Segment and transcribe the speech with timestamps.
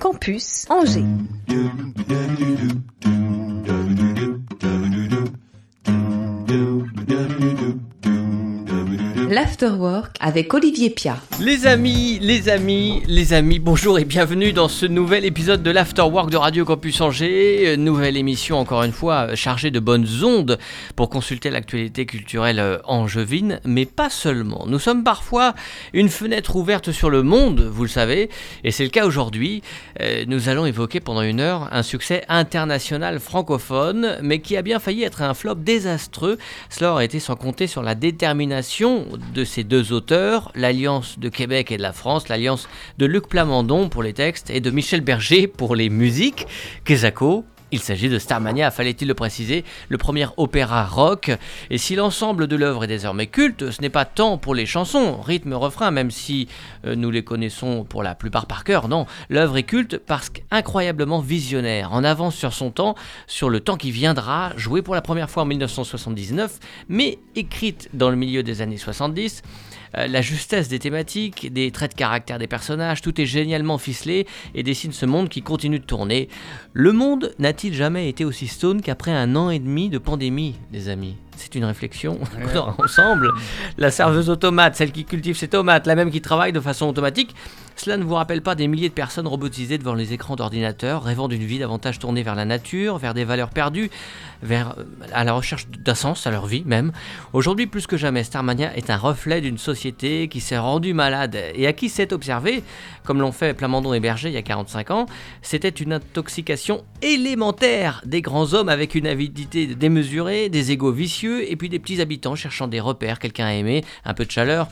[0.00, 1.04] Campus Angers.
[9.60, 11.16] L'Afterwork avec Olivier Pia.
[11.40, 16.30] Les amis, les amis, les amis, bonjour et bienvenue dans ce nouvel épisode de l'Afterwork
[16.30, 17.76] de Radio Campus Angers.
[17.76, 20.58] Nouvelle émission encore une fois chargée de bonnes ondes
[20.94, 24.64] pour consulter l'actualité culturelle angevine, mais pas seulement.
[24.68, 25.56] Nous sommes parfois
[25.92, 28.30] une fenêtre ouverte sur le monde, vous le savez,
[28.62, 29.62] et c'est le cas aujourd'hui.
[30.00, 34.78] Euh, nous allons évoquer pendant une heure un succès international francophone, mais qui a bien
[34.78, 36.38] failli être un flop désastreux.
[36.70, 41.72] Cela aurait été sans compter sur la détermination de ces deux auteurs, l'Alliance de Québec
[41.72, 45.48] et de la France, l'Alliance de Luc Plamondon pour les textes et de Michel Berger
[45.48, 46.46] pour les musiques,
[46.84, 51.30] Kezako il s'agit de Starmania, fallait-il le préciser, le premier opéra rock.
[51.70, 55.20] Et si l'ensemble de l'œuvre est désormais culte, ce n'est pas tant pour les chansons,
[55.20, 56.48] rythme, refrain, même si
[56.84, 59.06] euh, nous les connaissons pour la plupart par cœur, non.
[59.28, 62.94] L'œuvre est culte parce qu'incroyablement visionnaire, en avance sur son temps,
[63.26, 68.10] sur le temps qui viendra, jouée pour la première fois en 1979, mais écrite dans
[68.10, 69.42] le milieu des années 70.
[69.96, 74.26] Euh, la justesse des thématiques, des traits de caractère des personnages, tout est génialement ficelé
[74.54, 76.28] et dessine ce monde qui continue de tourner.
[76.72, 80.88] Le monde n'a-t-il jamais été aussi stone qu'après un an et demi de pandémie, les
[80.88, 81.16] amis?
[81.38, 82.18] C'est une réflexion
[82.78, 83.32] ensemble.
[83.76, 87.34] La serveuse automate, celle qui cultive ses tomates, la même qui travaille de façon automatique,
[87.76, 91.28] cela ne vous rappelle pas des milliers de personnes robotisées devant les écrans d'ordinateur, rêvant
[91.28, 93.88] d'une vie davantage tournée vers la nature, vers des valeurs perdues,
[94.42, 96.90] vers euh, à la recherche d'un sens à leur vie même.
[97.32, 101.68] Aujourd'hui, plus que jamais, Starmania est un reflet d'une société qui s'est rendue malade et
[101.68, 102.64] à qui s'est observé,
[103.04, 105.06] comme l'ont fait Plamondon et Berger il y a 45 ans,
[105.42, 111.56] c'était une intoxication élémentaire des grands hommes avec une avidité démesurée, des égaux vicieux et
[111.56, 114.68] puis des petits habitants cherchant des repères, quelqu'un à aimer, un peu de chaleur,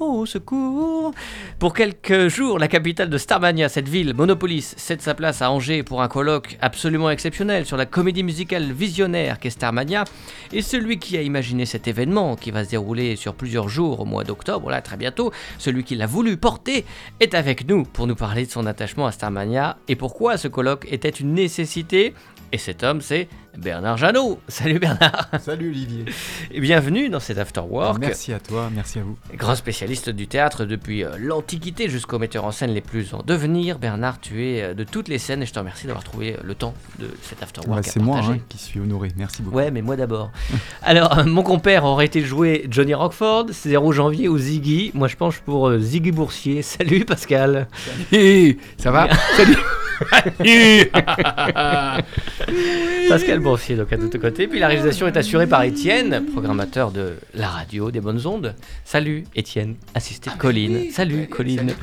[0.00, 1.12] au secours
[1.58, 5.82] Pour quelques jours, la capitale de Starmania, cette ville, Monopolis, cède sa place à Angers
[5.82, 10.04] pour un colloque absolument exceptionnel sur la comédie musicale visionnaire qu'est Starmania.
[10.52, 14.04] Et celui qui a imaginé cet événement, qui va se dérouler sur plusieurs jours au
[14.04, 16.84] mois d'octobre, là très bientôt, celui qui l'a voulu porter,
[17.20, 20.86] est avec nous pour nous parler de son attachement à Starmania et pourquoi ce colloque
[20.90, 22.14] était une nécessité.
[22.50, 23.28] Et cet homme, c'est
[23.58, 24.40] Bernard Janot.
[24.48, 25.28] Salut Bernard.
[25.38, 26.06] Salut Olivier.
[26.50, 27.98] Et bienvenue dans cet After Work.
[27.98, 29.18] Merci à toi, merci à vous.
[29.34, 33.78] Grand spécialiste du théâtre depuis euh, l'Antiquité jusqu'aux metteurs en scène les plus en devenir.
[33.78, 36.40] Bernard, tu es euh, de toutes les scènes et je te remercie d'avoir trouvé euh,
[36.42, 37.84] le temps de cet After Work.
[37.84, 39.56] c'est moi hein, qui suis honoré, merci beaucoup.
[39.56, 40.30] Ouais, mais moi d'abord.
[40.82, 44.90] Alors, mon compère aurait été joué Johnny Rockford, 0 janvier ou Ziggy.
[44.94, 46.62] Moi je penche pour Ziggy Boursier.
[46.62, 47.68] Salut Pascal.
[48.10, 48.58] Salut.
[48.78, 49.08] Ça va?
[49.36, 49.56] Salut.
[53.08, 54.46] Pascal Boursier, donc à tout côté.
[54.46, 58.54] Puis la réalisation est assurée par Étienne, programmateur de la radio des bonnes ondes.
[58.84, 60.90] Salut Étienne, assisté de ah, Colline.
[60.90, 61.74] salut, Colline.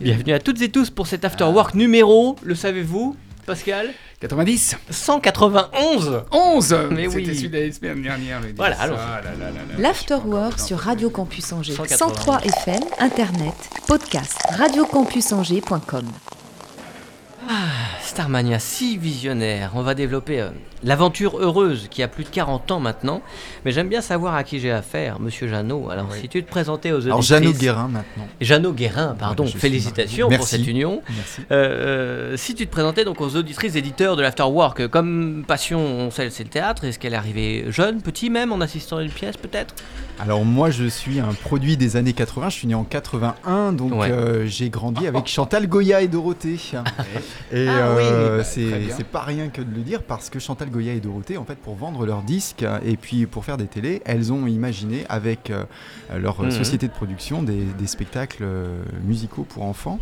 [0.00, 3.90] Bienvenue à toutes et tous pour cet After Work numéro, le savez-vous Pascal
[4.20, 8.40] 90 191 11 Mais oui C'était celui de la semaine dernière.
[8.56, 8.98] Voilà, alors.
[9.78, 11.76] L'Afterwork sur Radio Campus Angers.
[11.86, 13.54] 103 FM, Internet,
[13.86, 16.06] podcast, radiocampusangers.com.
[17.48, 17.54] Ah,
[18.02, 19.70] Starmania, si visionnaire.
[19.74, 20.48] On va développer euh,
[20.82, 23.22] l'aventure heureuse qui a plus de 40 ans maintenant.
[23.64, 25.90] Mais j'aime bien savoir à qui j'ai affaire, monsieur Jeannot.
[25.90, 27.06] Alors, si tu te présentais aux.
[27.06, 28.26] Alors, Jeannot Guérin maintenant.
[28.40, 29.46] Jeannot Guérin, pardon.
[29.46, 31.02] Félicitations pour cette union.
[31.08, 31.42] Merci.
[31.52, 31.66] Euh,
[32.32, 36.30] euh, si tu te présentais donc aux auditrices éditeurs de l'Afterwork, comme passion, on sait,
[36.30, 36.84] c'est le théâtre.
[36.84, 39.74] Est-ce qu'elle est arrivée jeune, petit même, en assistant à une pièce peut-être?
[40.18, 42.48] Alors, moi, je suis un produit des années 80.
[42.48, 43.92] Je suis né en 81, donc
[44.46, 46.58] j'ai grandi avec Chantal Goya et Dorothée.
[47.52, 51.00] Et ah euh, c'est pas rien que de le dire parce que Chantal Goya et
[51.00, 54.46] Dorothée, en fait, pour vendre leurs disques et puis pour faire des télés, elles ont
[54.46, 55.64] imaginé avec euh,
[56.16, 56.50] leur mhm.
[56.50, 60.00] société de production des, spectacles euh, musicaux pour enfants.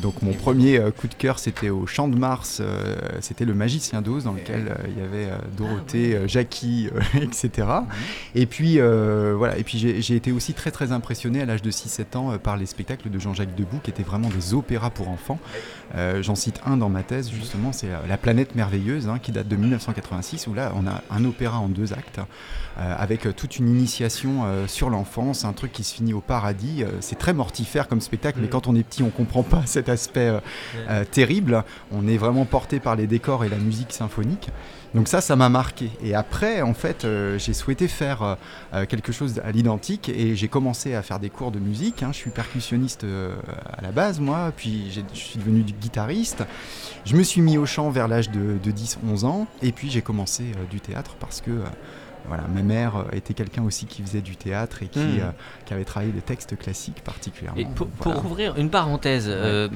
[0.00, 2.62] donc mon premier coup de cœur, c'était au Champ de Mars,
[3.20, 6.88] c'était le Magicien d'Oz dans lequel il y avait Dorothée, ah Jackie,
[7.20, 7.50] etc.
[7.68, 7.86] Mhm.
[8.34, 12.16] Et puis voilà, et puis j'ai été aussi très très impressionné à l'âge de 6-7
[12.16, 15.38] ans par les spectacles de Jean-Jacques Debout qui étaient vraiment des opéras pour enfants.
[16.20, 19.48] J'en cite un dans ma thèse justement, c'est euh, La planète merveilleuse, hein, qui date
[19.48, 22.20] de 1986, où là on a un opéra en deux actes,
[22.78, 26.84] euh, avec euh, toute une initiation sur l'enfance, un truc qui se finit au paradis.
[27.00, 28.50] c'est très mortifère comme spectacle, mais mm.
[28.50, 30.32] quand on est petit, on comprend pas cet aspect
[31.10, 31.64] terrible.
[31.92, 34.50] On est vraiment porté par les décors et la musique symphonique.
[34.96, 35.90] Donc ça, ça m'a marqué.
[36.02, 38.34] Et après, en fait, euh, j'ai souhaité faire euh,
[38.72, 42.02] euh, quelque chose à l'identique et j'ai commencé à faire des cours de musique.
[42.02, 42.08] Hein.
[42.12, 46.44] Je suis percussionniste à la base, moi, puis je suis devenu guitariste.
[47.04, 50.44] Je me suis mis au chant vers l'âge de, 10-11 ans et puis j'ai commencé
[50.70, 51.50] du théâtre parce que
[52.28, 55.30] voilà, ma mère était quelqu'un aussi qui faisait du théâtre et qui, euh,
[55.66, 57.60] qui avait travaillé les textes classiques particulièrement.
[57.60, 58.20] Et pour, Voilà.
[58.20, 59.68] pour ouvrir une parenthèse euh,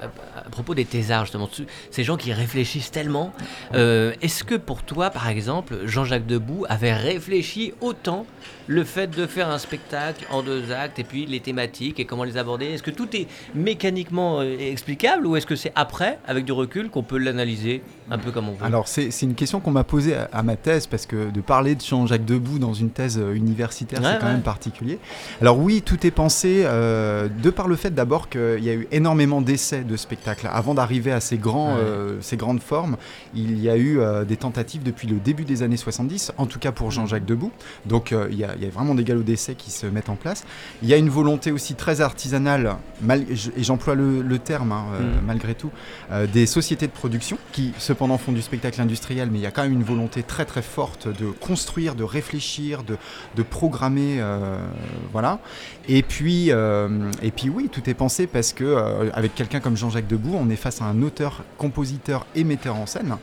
[0.00, 1.48] à, à propos des thésards, justement,
[1.90, 3.32] ces gens qui réfléchissent tellement,
[3.74, 8.26] euh, est-ce que pour toi, par exemple, Jean-Jacques Debout avait réfléchi autant
[8.68, 12.24] le fait de faire un spectacle en deux actes et puis les thématiques et comment
[12.24, 12.66] les aborder?
[12.66, 16.90] Est-ce que tout est mécaniquement euh, explicable ou est-ce que c'est après, avec du recul,
[16.90, 18.64] qu'on peut l'analyser un peu comme on veut?
[18.64, 21.74] Alors c'est une question qu'on m'a posée à, à ma thèse parce que de parler
[21.76, 24.32] de Jean-Jacques Debout dans une thèse universitaire Ouais, c'est quand ouais.
[24.32, 24.98] même particulier.
[25.42, 28.88] Alors oui, tout est pensé euh, de par le fait d'abord qu'il y a eu
[28.90, 30.48] énormément d'essais de spectacles.
[30.50, 31.80] Avant d'arriver à ces, grands, Ouais.
[31.82, 32.96] euh, ces grandes formes,
[33.34, 36.58] il y a eu euh, des tentatives depuis le début des années 70, en tout
[36.58, 37.52] cas pour Jean-Jacques Debout.
[37.84, 40.16] Donc il y, a, il y a vraiment des galops d'essais qui se mettent en
[40.16, 40.44] place.
[40.82, 44.84] Il y a une volonté aussi très artisanale, mal- et j'emploie le, le terme hein,
[44.96, 45.26] Mm.
[45.26, 45.70] malgré tout,
[46.32, 49.62] des sociétés de production qui cependant font du spectacle industriel, mais il y a quand
[49.64, 52.96] même une volonté très très forte de construire, de réfléchir, de,
[53.34, 54.58] de programmer, euh,
[55.26, 55.38] voilà.
[55.88, 56.88] Et puis, euh,
[57.22, 60.50] et puis oui, tout est pensé parce que euh, avec quelqu'un comme Jean-Jacques Debout, on
[60.50, 63.16] est face à un auteur, compositeur et metteur en scène.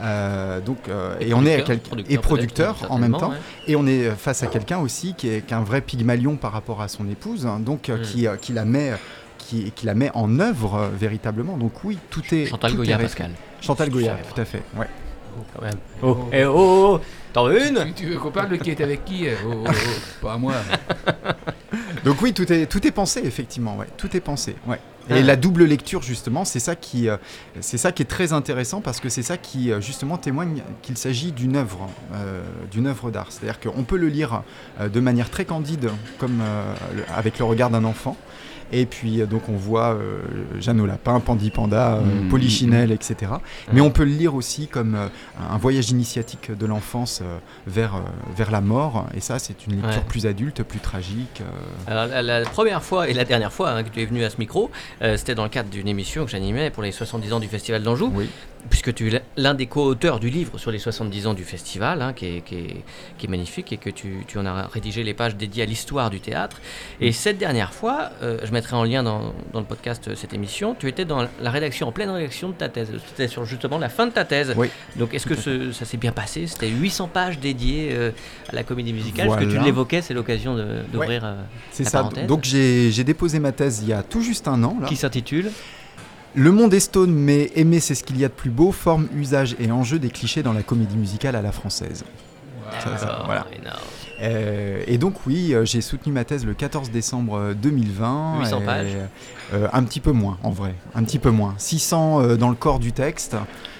[0.00, 0.78] Euh, donc,
[1.20, 3.30] et, on est à Producteur, et producteur en même temps.
[3.30, 3.36] ouais.
[3.66, 6.52] Et on est face à quelqu'un aussi qui est, qui est un vrai pygmalion par
[6.52, 8.02] rapport à son épouse, hein, donc Mm.
[8.02, 8.92] qui, qui la met,
[9.38, 11.56] qui, qui la met en œuvre euh, véritablement.
[11.56, 12.98] Donc oui, tout est Chantal tout Goya.
[12.98, 13.30] Pascal.
[13.60, 14.62] Chantal Goya, tout à fait.
[14.76, 14.86] Ouais.
[15.54, 15.74] Quand même.
[16.02, 17.00] Oh, eh, oh, oh, oh.
[17.32, 17.84] T'en veux une?
[17.86, 19.26] Tu, tu veux qu'on parle de qui est avec qui?
[19.46, 19.72] Oh, oh, oh,
[20.22, 20.54] Pas à moi.
[22.04, 23.76] Donc oui, tout est, tout est pensé, effectivement.
[23.76, 23.86] Ouais.
[23.96, 24.56] Tout est pensé.
[24.66, 24.80] Ouais.
[25.10, 25.20] Et Ah.
[25.22, 27.16] la double lecture, justement, c'est ça, qui, euh,
[27.60, 30.98] c'est ça qui est très intéressant parce que c'est ça qui, euh, justement, témoigne qu'il
[30.98, 33.28] s'agit d'une œuvre, euh, d'une œuvre d'art.
[33.30, 34.42] C'est-à-dire qu'on peut le lire
[34.80, 38.16] euh, de manière très candide, comme euh, le- avec le regard d'un enfant.
[38.72, 40.20] Et puis, euh, donc, on voit euh,
[40.60, 42.28] Jeanne au lapin, Pandi Panda, euh, Mhm.
[42.28, 43.32] Polichinelle, etc.
[43.72, 44.96] Mais on peut le lire aussi comme
[45.50, 47.22] un voyage initiatique de l'enfance
[47.66, 48.02] vers,
[48.36, 49.06] vers la mort.
[49.14, 50.04] Et ça, c'est une lecture Ouais.
[50.08, 51.42] plus adulte, plus tragique.
[51.86, 54.30] Alors, la, la première fois et la dernière fois hein, que tu es venu à
[54.30, 54.70] ce micro,
[55.16, 58.10] c'était dans le cadre d'une émission que j'animais pour les 70 ans du Festival d'Anjou,
[58.14, 58.28] oui.
[58.70, 62.12] Puisque tu es l'un des co-auteurs du livre sur les 70 ans du festival, hein,
[62.12, 62.76] qui, est, qui, est,
[63.18, 66.10] qui est magnifique et que tu, tu en as rédigé les pages dédiées à l'histoire
[66.10, 66.60] du théâtre.
[67.00, 70.34] Et cette dernière fois, euh, je mettrai en lien dans, dans le podcast euh, cette
[70.34, 72.90] émission, tu étais dans la rédaction, en pleine rédaction de ta thèse.
[73.08, 74.52] C'était sur justement la fin de ta thèse.
[74.56, 74.68] Oui.
[74.96, 76.46] Donc est-ce que ce- ça s'est bien passé?
[76.46, 78.10] C'était 800 pages dédiées euh,
[78.50, 79.28] à la comédie musicale.
[79.28, 79.64] Parce que tu Voilà.
[79.66, 80.56] l'évoquais, c'est l'occasion
[80.92, 81.24] d'ouvrir.
[81.24, 81.34] euh,
[81.70, 81.98] C'est ça.
[82.00, 82.26] parenthèse.
[82.26, 84.76] Donc j'ai j'ai déposé ma thèse il y a tout juste un an.
[84.80, 84.86] Là.
[84.88, 85.50] qui s'intitule?
[86.38, 89.08] Le monde est stone, mais aimer c'est ce qu'il y a de plus beau, forme,
[89.16, 92.04] usage et enjeu des clichés dans la comédie musicale à la française.
[92.80, 93.44] Ça, voilà.
[94.22, 98.38] Euh, et donc oui, euh, j'ai soutenu ma thèse le 14 décembre euh, 2020.
[98.40, 98.96] 800 et, pages.
[99.52, 101.54] euh, Un petit peu moins en vrai, un petit peu moins.
[101.58, 103.34] 600 euh, dans le corps du texte.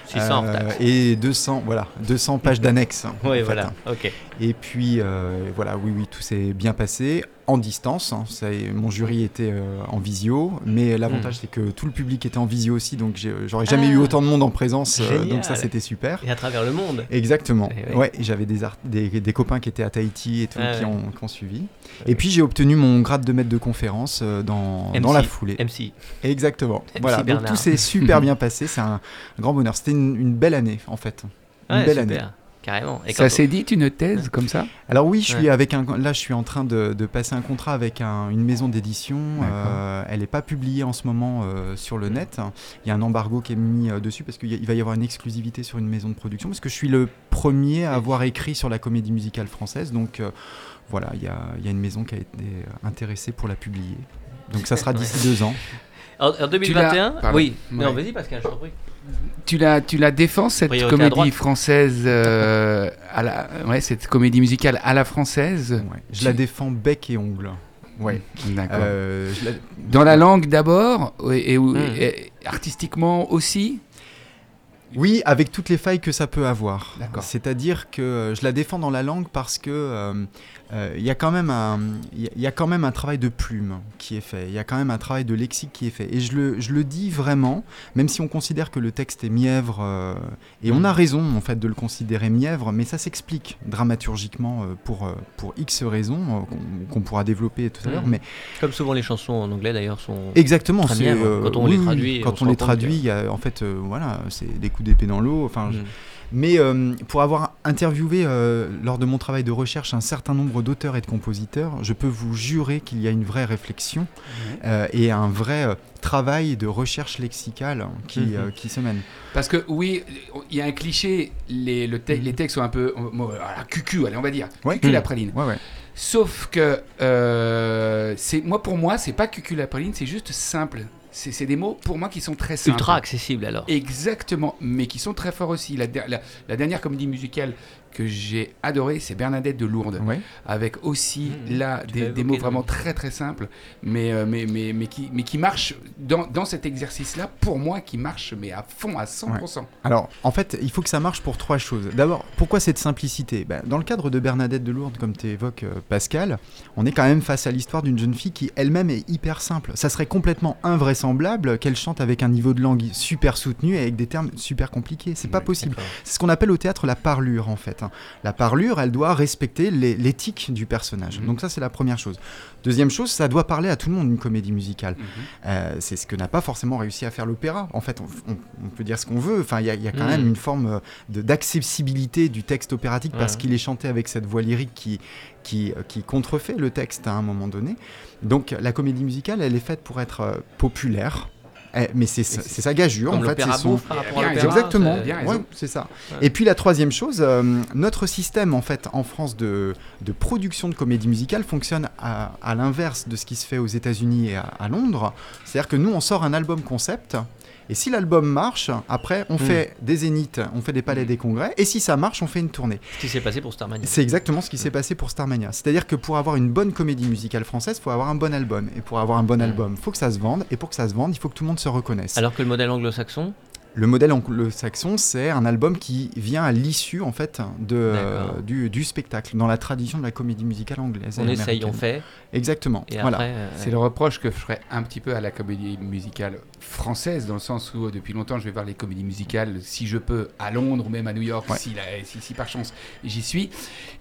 [0.07, 0.75] 600 euh, taxes.
[0.81, 3.05] et 200, voilà, 200 pages d'annexes.
[3.05, 3.67] en Oui, voilà.
[3.67, 3.91] hein.
[3.91, 4.11] Ok.
[4.41, 8.13] Et puis euh, voilà, oui, oui, tout s'est bien passé en distance.
[8.13, 8.23] hein.
[8.27, 12.37] Ça mon jury était euh, en visio, mais l'avantage c'est que tout le public était
[12.37, 13.87] en visio aussi, donc j'aurais jamais.
[13.87, 13.91] Ah.
[13.91, 16.21] eu autant de monde en présence, euh, donc ça c'était super.
[16.25, 17.05] Et à travers le monde.
[17.11, 17.69] Exactement.
[17.75, 17.95] Eh oui.
[17.97, 20.85] Ouais, j'avais des, art- des, des copains qui étaient à Tahiti et tout Ah qui,
[20.85, 20.89] ouais.
[20.91, 21.63] ont, qui ont suivi.
[22.05, 25.01] Et puis j'ai obtenu mon grade de maître de conférence euh, dans, MC.
[25.01, 25.55] dans la foulée.
[25.59, 25.91] MC.
[26.23, 26.83] Exactement.
[26.95, 28.67] MC Voilà, donc tout s'est super bien passé.
[28.67, 29.01] C'est un
[29.39, 29.75] grand bonheur.
[29.75, 31.23] C'était une, une belle année en fait.
[31.69, 32.17] Une Ouais, belle super.
[32.21, 32.31] année.
[32.61, 33.01] Carrément.
[33.07, 34.67] Et Ça s'est dit une thèse comme ça?
[34.89, 35.49] Alors oui, je suis Ouais.
[35.49, 35.85] avec un.
[35.97, 39.17] Là, je suis en train de, de passer un contrat avec un- une maison d'édition.
[39.43, 42.37] Euh, elle n'est pas publiée en ce moment euh, sur le net.
[42.85, 44.95] Il y a un embargo qui est mis euh, dessus parce qu'il va y avoir
[44.95, 46.49] une exclusivité sur une maison de production.
[46.49, 49.93] Parce que je suis le premier à avoir écrit sur la comédie musicale française.
[49.93, 50.29] Donc euh,
[50.89, 52.43] voilà, il y a, il y a une maison qui a été
[52.83, 53.95] intéressée pour la publier.
[54.51, 55.53] Donc ça sera d'ici deux ans.
[56.19, 57.37] En, en 2021 Pardon.
[57.37, 57.53] Oui.
[57.71, 58.03] Non, Ouais.
[58.03, 58.71] vas-y, Pascal, je t'en prie.
[59.45, 61.13] Tu la, tu la défends cette Priorité à droite.
[61.13, 65.83] comédie française, euh, à la, ouais, cette comédie musicale à la française?
[65.91, 65.99] Ouais.
[66.11, 67.49] Je la défends bec et ongle.
[67.99, 68.21] Ouais.
[68.49, 68.77] D'accord.
[68.81, 69.51] Euh, la-
[69.91, 71.75] Dans la langue d'abord et, et- Hmm.
[71.97, 73.79] et artistiquement aussi?
[74.95, 76.95] Oui, avec toutes les failles que ça peut avoir.
[76.99, 77.21] D'accord.
[77.23, 80.25] C'est-à-dire que euh, je la défends dans la langue parce que euh,
[80.97, 81.79] il y a quand même un
[82.15, 84.45] il y a- quand même un travail de plume qui est fait.
[84.47, 86.13] Il y a quand même un travail de lexique qui est fait.
[86.13, 87.63] Et je le, je le dis vraiment,
[87.95, 90.13] même si on considère que le texte est mièvre euh,
[90.63, 94.75] et on a raison en fait de le considérer mièvre, mais ça s'explique dramaturgiquement euh,
[94.83, 98.03] pour euh, pour X raisons euh, qu'on qu'on pourra développer tout à l'heure.
[98.03, 98.09] Mhm.
[98.11, 98.21] Mais
[98.61, 100.17] Comme souvent, les chansons en anglais, d'ailleurs, sont.
[100.35, 100.85] Exactement.
[100.87, 101.25] C'est, mièvre.
[101.25, 103.61] euh, Quand on oui, les traduit, quand on, les traduit, il y a, en fait,
[103.61, 105.45] euh, voilà, c'est des coups d'épée dans l'eau.
[105.45, 105.83] Enfin, je- Mm.
[106.31, 110.61] Mais euh, pour avoir interviewé euh, lors de mon travail de recherche un certain nombre
[110.61, 114.05] d'auteurs et de compositeurs, je peux vous jurer qu'il y a une vraie réflexion
[114.63, 118.51] euh, et un vrai travail de recherche lexicale qui, Mhm.
[118.53, 119.01] qui se mène.
[119.33, 120.03] Parce que oui,
[120.51, 124.05] il y a un cliché, les, le te- les textes sont un peu voilà, cucu,
[124.05, 124.47] allez, on va dire.
[124.65, 124.75] Ouais.
[124.75, 125.03] Cucu la Mhm.
[125.03, 125.31] praline.
[125.35, 125.57] Ouais, ouais.
[125.95, 126.81] Sauf que
[128.45, 130.85] moi pour moi, c'est pas cucu la praline, c'est juste simple.
[131.31, 132.77] C'est des mots pour moi qui sont très simples.
[132.77, 133.65] Ultra accessible alors.
[133.67, 135.75] Exactement, mais qui sont très forts aussi.
[135.75, 137.53] La, la- la dernière comédie musicale
[137.91, 140.19] que j'ai adorée, c'est Bernadette de Lourdes, Ouais.
[140.45, 143.47] avec aussi Mmh, là des, mots vraiment très très simples,
[143.83, 147.81] mais, euh, mais, mais, mais, qui, mais qui marchent dans, dans cet exercice-là, pour moi,
[147.81, 149.65] qui marche mais à fond, à 100%.
[149.83, 151.89] Alors, en fait, il faut que ça marche pour trois choses.
[151.93, 153.45] D'abord, pourquoi cette simplicité?
[153.45, 156.37] Ben, Dans le cadre de Bernadette de Lourdes, comme tu évoques Pascal,
[156.77, 159.71] on est quand même face à l'histoire d'une jeune fille qui elle-même est hyper simple.
[159.75, 163.95] Ça serait complètement invraisemblable qu'elle chante avec un niveau de langue super soutenu et avec
[163.95, 165.13] des termes super compliqués.
[165.15, 165.75] C'est pas Oui, possible.
[166.03, 167.78] C'est ce qu'on appelle au théâtre la parlure, en fait.
[167.83, 167.91] Hein.
[168.23, 171.19] La parlure, elle doit respecter l'éthique du personnage.
[171.19, 171.25] Mhm.
[171.27, 172.19] Donc ça, c'est la première chose.
[172.63, 174.95] Deuxième chose, ça doit parler à tout le monde, une comédie musicale.
[174.97, 175.05] Mhm.
[175.45, 177.69] Euh, c'est ce que n'a pas forcément réussi à faire l'opéra.
[177.73, 179.39] En fait, on, on- on peut dire ce qu'on veut.
[179.41, 180.09] Enfin, il y, a- il y a quand Mm.
[180.09, 184.41] même une forme euh, d'accessibilité du texte opératique parce qu'il est chanté avec cette voix
[184.41, 184.99] lyrique qui,
[185.43, 187.75] qui, euh, qui contrefait le texte à un moment donné.
[188.23, 191.29] Donc, la comédie musicale, elle est faite pour être euh, populaire.
[191.75, 192.41] Eh, mais c'est sa-
[192.73, 193.35] gageure, en fait.
[193.57, 195.87] son- bouffe par rapport à Bien l'opéra, Exactement, c'est- Ouais, ça.
[196.11, 196.17] Ouais.
[196.21, 197.43] Et puis la troisième chose, euh,
[197.75, 202.55] notre système en fait en France de, de production de comédie musicale fonctionne à, à
[202.55, 205.13] l'inverse de ce qui se fait aux États-Unis et à, à Londres.
[205.45, 207.17] C'est-à-dire que nous on sort un album concept.
[207.71, 209.37] Et si l'album marche, après on Hmm.
[209.37, 212.39] fait des zéniths, on fait des palais des congrès, et si ça marche, on fait
[212.39, 212.79] une tournée.
[212.95, 213.85] Ce qui s'est passé pour Starmania.
[213.87, 215.51] C'est exactement ce qui s'est passé pour Starmania.
[215.51, 218.69] C'est-à-dire que pour avoir une bonne comédie musicale française, il faut avoir un bon album.
[218.75, 219.41] Et pour avoir un bon Hmm.
[219.41, 220.45] album, il faut que ça se vende.
[220.49, 222.17] Et pour que ça se vende, il faut que tout le monde se reconnaisse.
[222.17, 223.33] Alors que le modèle anglo-saxon,
[223.75, 228.69] Le modèle anglo-saxon, c'est un album qui vient à l'issue en fait de, euh, du,
[228.69, 231.17] du spectacle, dans la tradition de la comédie musicale anglaise.
[231.21, 232.01] on essaye, on fait,
[232.33, 232.83] Exactement.
[232.89, 233.21] et voilà.
[233.21, 237.25] euh, C'est le reproche que je ferais un petit peu à la comédie musicale française,
[237.27, 239.97] dans le sens où euh, depuis longtemps je vais voir les comédies musicales, si je
[239.99, 241.57] peux, à Londres ou même à New York, Ouais.
[241.57, 242.73] si, la- si, si par chance
[243.03, 243.49] j'y suis.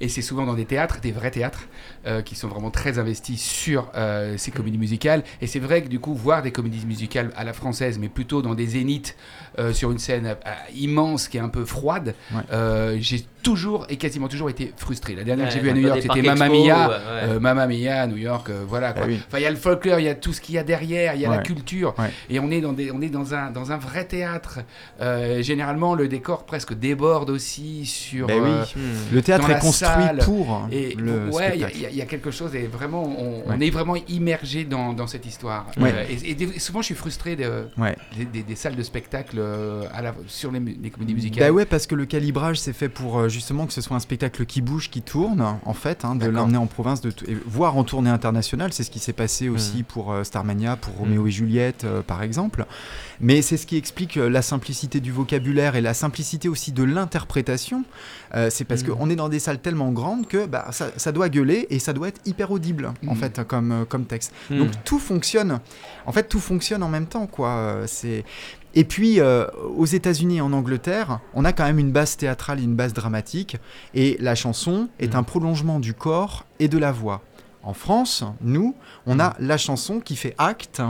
[0.00, 1.68] Et c'est souvent dans des théâtres, des vrais théâtres,
[2.06, 5.22] euh, qui sont vraiment très investis sur euh, ces comédies musicales.
[5.40, 8.42] Et c'est vrai que du coup, voir des comédies musicales à la française, mais plutôt
[8.42, 9.14] dans des zéniths,
[9.58, 10.34] euh, sur une scène euh,
[10.74, 12.40] immense qui est un peu froide, Ouais.
[12.52, 15.14] euh, j'ai toujours et quasiment toujours été frustré.
[15.14, 16.88] La dernière que j'ai vue à New York, c'était Mamma Mia.
[16.88, 16.94] ouais.
[17.06, 19.06] Euh, Mamma Mia à New York, euh, voilà quoi.
[19.06, 19.20] Oui.
[19.26, 21.14] Enfin, il y a le folklore, il y a tout ce qu'il y a derrière,
[21.14, 22.10] il y a la culture, Ouais.
[22.30, 24.58] et on est dans des, on est dans un, dans un vrai théâtre.
[25.00, 28.26] Euh, généralement, le décor presque déborde aussi sur.
[28.26, 28.50] Ben oui.
[28.50, 29.14] euh, Hmm.
[29.14, 32.54] Le théâtre est construit salle, pour et le ouais, il y a- y, quelque chose
[32.54, 33.02] et vraiment,
[33.46, 35.66] on, est vraiment immergé dans, dans cette histoire.
[35.78, 35.92] Ouais.
[35.94, 36.04] Euh,
[36.54, 37.96] et, souvent, je suis frustré de, Ouais.
[38.16, 39.47] des, des- des salles de spectacle euh,
[39.92, 41.50] à la, sur les, comédies Bah musicales.
[41.52, 44.44] ouais, parce que le calibrage c'est fait pour euh, justement que ce soit un spectacle
[44.46, 47.76] qui bouge, qui tourne, en fait, hein, de l'emmener en province, de t- et voire
[47.76, 48.72] en tournée internationale.
[48.72, 52.22] C'est ce qui s'est passé aussi pour euh, Starmania, pour Roméo et Juliette, euh, par
[52.22, 52.64] exemple.
[53.20, 56.84] Mais c'est ce qui explique euh, la simplicité du vocabulaire et la simplicité aussi de
[56.84, 57.84] l'interprétation.
[58.34, 58.90] Euh, c'est parce Mhm.
[58.90, 61.92] qu'on est dans des salles tellement grandes que bah, ça, ça doit gueuler et ça
[61.92, 63.16] doit être hyper audible, en Mhm.
[63.18, 64.32] fait, comme, euh, comme texte.
[64.50, 64.58] Hmm.
[64.58, 65.60] Donc tout fonctionne.
[66.06, 67.48] En fait, tout fonctionne en même temps, quoi.
[67.50, 68.24] Euh, C'est
[68.78, 69.44] et puis euh,
[69.76, 72.92] aux États-Unis et en Angleterre, on a quand même une base théâtrale, et une base
[72.92, 73.56] dramatique,
[73.92, 75.18] et la chanson est Mhm.
[75.18, 77.22] un prolongement du corps et de la voix.
[77.64, 80.80] En France, nous, on a la chanson qui fait acte,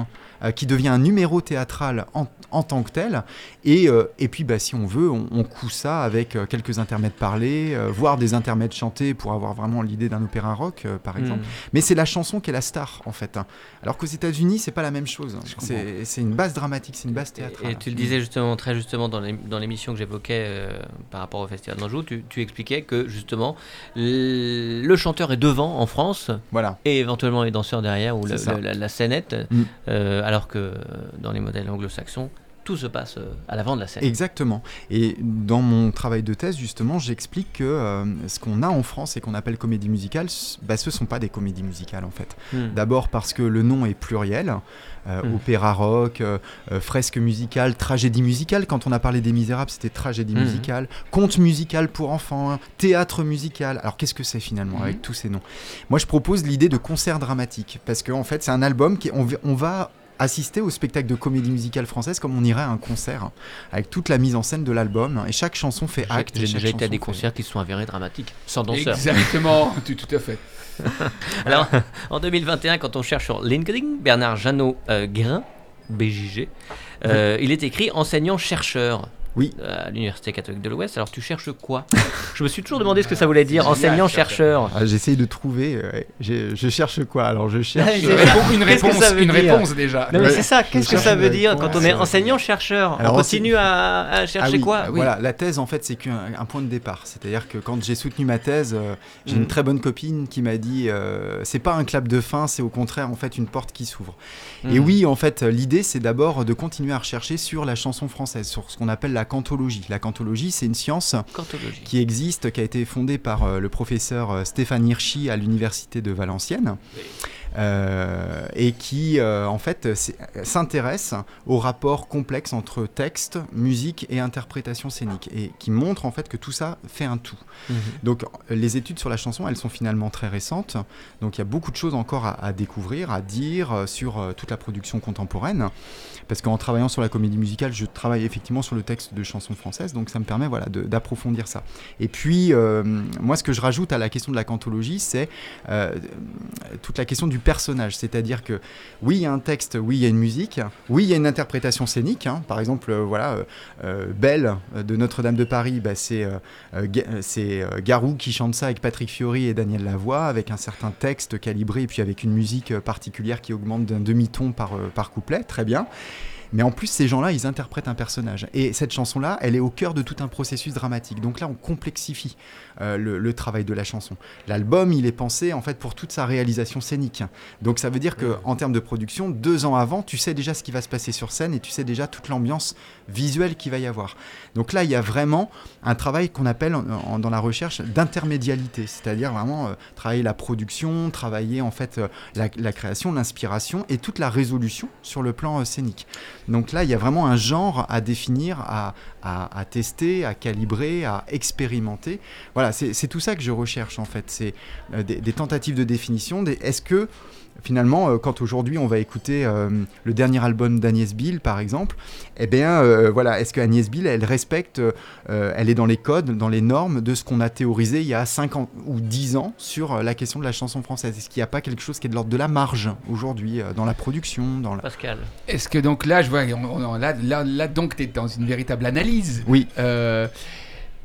[0.54, 3.22] qui devient un numéro théâtral en, en tant que tel,
[3.64, 6.78] et, euh, et puis bah, si on veut, on, on coud ça avec euh, quelques
[6.78, 10.96] intermèdes parlés, euh, voire des intermèdes chantés pour avoir vraiment l'idée d'un opéra rock, euh,
[10.98, 11.40] par exemple.
[11.40, 11.70] Hmm.
[11.72, 13.36] Mais c'est la chanson qui est la star, en fait.
[13.36, 13.46] hein.
[13.82, 15.34] Alors qu'aux États-Unis, c'est pas la même chose.
[15.34, 15.76] Comprends.
[16.04, 17.72] C'est une base dramatique, c'est une base théâtrale.
[17.72, 20.70] Et, tu le disais justement, très justement, dans l'ém- dans l'émission que j'évoquais euh,
[21.10, 23.56] par rapport au Festival d'Anjou, tu, tu expliquais que justement,
[23.96, 26.78] le chanteur est devant en France Voilà.
[26.84, 29.62] et éventuellement les danseurs derrière ou le- la, la scénette, Mm.
[29.88, 30.74] euh, alors que euh,
[31.22, 32.28] dans les modèles anglo-saxons,
[32.64, 34.04] tout se passe euh, à l'avant de la scène.
[34.04, 34.62] Exactement.
[34.90, 39.16] Et dans mon travail de thèse, justement, j'explique que euh, ce qu'on a en France
[39.16, 40.26] et qu'on appelle comédie musicale,
[40.60, 42.36] bah, ce sont pas des comédies musicales, en fait.
[42.52, 42.74] Hmm.
[42.74, 44.50] D'abord parce que le nom est pluriel.
[45.06, 45.36] Euh, Mm.
[45.36, 46.38] Opéra rock, euh,
[46.80, 48.66] fresque musicale, tragédie musicale.
[48.66, 50.42] Quand on a parlé des Misérables, c'était tragédie Mhm.
[50.42, 53.78] musicale, conte musical pour enfants, théâtre musical.
[53.80, 55.40] Alors qu'est-ce que c'est finalement avec tous ces noms?
[55.88, 59.10] Moi, je propose l'idée de concert dramatique parce qu'en en fait, c'est un album qui
[59.14, 63.30] on va assister au spectacle de comédie musicale française comme on irait à un concert
[63.72, 66.36] avec toute la mise en scène de l'album et chaque chanson fait J'ai- acte.
[66.38, 68.62] J'ai chaque déjà été à chanson des fait- concerts qui se sont avérés dramatiques, sans
[68.62, 68.94] danseurs.
[68.96, 70.38] Exactement, tout, tout à fait.
[71.44, 71.66] Alors,
[72.10, 75.42] en 2021, quand on cherche sur LinkedIn, Bernard Jeannot euh, Grain,
[75.90, 76.48] BJG,
[77.06, 79.08] euh, il est écrit enseignant-chercheur.
[79.36, 79.52] Oui.
[79.64, 80.96] À l'Université catholique de l'Ouest.
[80.96, 81.86] Alors tu cherches quoi?
[82.34, 84.70] Je me suis toujours demandé ce que ça voulait dire, enseignant-chercheur.
[84.74, 85.76] Ah, J'essaye de trouver.
[85.76, 87.24] euh, je, je cherche quoi?
[87.26, 87.98] Alors je cherche.
[88.02, 90.08] Une réponse, une Qu'est-ce que réponse, une réponse déjà.
[90.12, 93.12] Non mais c'est ça, qu'est-ce que ça veut dire quand on est euh, enseignant-chercheur Alors,
[93.12, 94.78] On on continue à, à Ah chercher oui, quoi?
[94.84, 94.96] Ah oui.
[94.96, 97.02] Voilà, la thèse en fait c'est qu'un un point de départ.
[97.04, 98.94] C'est-à-dire que quand j'ai soutenu ma thèse, euh,
[99.26, 102.46] j'ai une très bonne copine qui m'a dit euh, c'est pas un clap de fin,
[102.46, 104.14] c'est au contraire en fait une porte qui s'ouvre.
[104.64, 104.84] Et Mhm.
[104.84, 108.70] oui, en fait, l'idée c'est d'abord de continuer à rechercher sur la chanson française, sur
[108.70, 109.82] ce qu'on appelle la cantologie.
[109.88, 111.82] La cantologie, c'est une science Cantologie.
[111.84, 116.02] qui existe, qui a été fondée par euh, le professeur euh, Stéphane Hirschi à l'université
[116.02, 116.76] de Valenciennes.
[117.56, 119.88] Et qui euh, en fait
[120.42, 121.14] s'intéresse
[121.46, 126.36] au rapport complexe entre texte, musique et interprétation scénique et qui montre en fait que
[126.36, 127.36] tout ça fait un tout.
[127.70, 127.76] Mhm.
[128.02, 130.76] Donc euh, les études sur la chanson, elles sont finalement très récentes.
[131.20, 134.18] Donc il y a beaucoup de choses encore à, à découvrir, à dire euh, sur
[134.18, 135.68] euh, toute la production contemporaine.
[136.28, 139.54] Parce qu'en travaillant sur la comédie musicale, je travaille effectivement sur le texte de chansons
[139.54, 139.94] françaises.
[139.94, 141.64] Donc ça me permet voilà, d'approfondir ça.
[142.00, 142.82] Et puis, euh,
[143.20, 145.30] moi, ce que je rajoute à la question de la cantologie, c'est
[145.70, 145.94] euh,
[146.82, 147.96] toute la question du personnage.
[147.96, 148.60] C'est-à-dire que
[149.02, 151.14] oui, il y a un texte, oui, il y a une musique, oui, il y
[151.14, 152.26] a une interprétation scénique.
[152.26, 152.42] hein.
[152.48, 153.44] Par exemple, euh, voilà, euh,
[153.84, 156.26] euh, Belle de Notre-Dame de Paris, bah, c'est
[156.74, 160.90] Ga- c'est, Garou qui chante ça avec Patrick Fiori et Daniel Lavoie, avec un certain
[160.90, 165.42] texte calibré et puis avec une musique particulière qui augmente d'un demi-ton par, par couplet.
[165.44, 165.86] Très bien.
[166.52, 168.46] Mais en plus, ces gens-là, ils interprètent un personnage.
[168.54, 171.20] Et cette chanson-là, elle est au cœur de tout un processus dramatique.
[171.20, 172.36] Donc là, on complexifie
[172.80, 174.16] euh, le, le travail de la chanson.
[174.46, 177.22] L'album, il est pensé en fait pour toute sa réalisation scénique.
[177.60, 180.54] Donc ça veut dire que en termes de production, deux ans avant, tu sais déjà
[180.54, 182.74] ce qui va se passer sur scène et tu sais déjà toute l'ambiance
[183.08, 184.16] visuelle qu'il va y avoir.
[184.54, 185.50] Donc là, il y a vraiment
[185.82, 190.34] un travail qu'on appelle en- en- dans la recherche d'intermédialité, c'est-à-dire vraiment euh, travailler la
[190.34, 195.32] production, travailler en fait euh, la, la création, l'inspiration et toute la résolution sur le
[195.32, 196.06] plan scénique.
[196.48, 198.94] Donc là, il y a vraiment un genre à définir, à,
[199.70, 202.20] tester, à calibrer, à expérimenter.
[202.54, 204.24] Voilà, c'est tout ça que je recherche en fait.
[204.26, 204.54] C'est
[204.94, 206.44] euh, des, des tentatives de définition.
[206.44, 207.08] Est-ce que
[207.62, 209.68] finalement, euh, quand aujourd'hui on va écouter euh,
[210.04, 211.96] le dernier album d'Agnès Bill, par exemple,
[212.36, 215.96] eh bien, euh, voilà, est-ce que Agnès Bill, elle respecte, euh, elle est dans les
[215.96, 219.00] codes, dans les normes de ce qu'on a théorisé il y a 5 ans ou
[219.00, 221.16] 10 ans sur la question de la chanson française?
[221.16, 223.60] Est-ce qu'il n'y a pas quelque chose qui est de l'ordre de la marge aujourd'hui
[223.60, 224.82] euh, dans la production, dans la...
[224.82, 225.18] Pascal.
[225.48, 228.28] Est-ce que donc là, je vois, on- on- là, là, là donc, tu es dans
[228.28, 229.42] une véritable analyse.
[229.46, 229.66] Oui.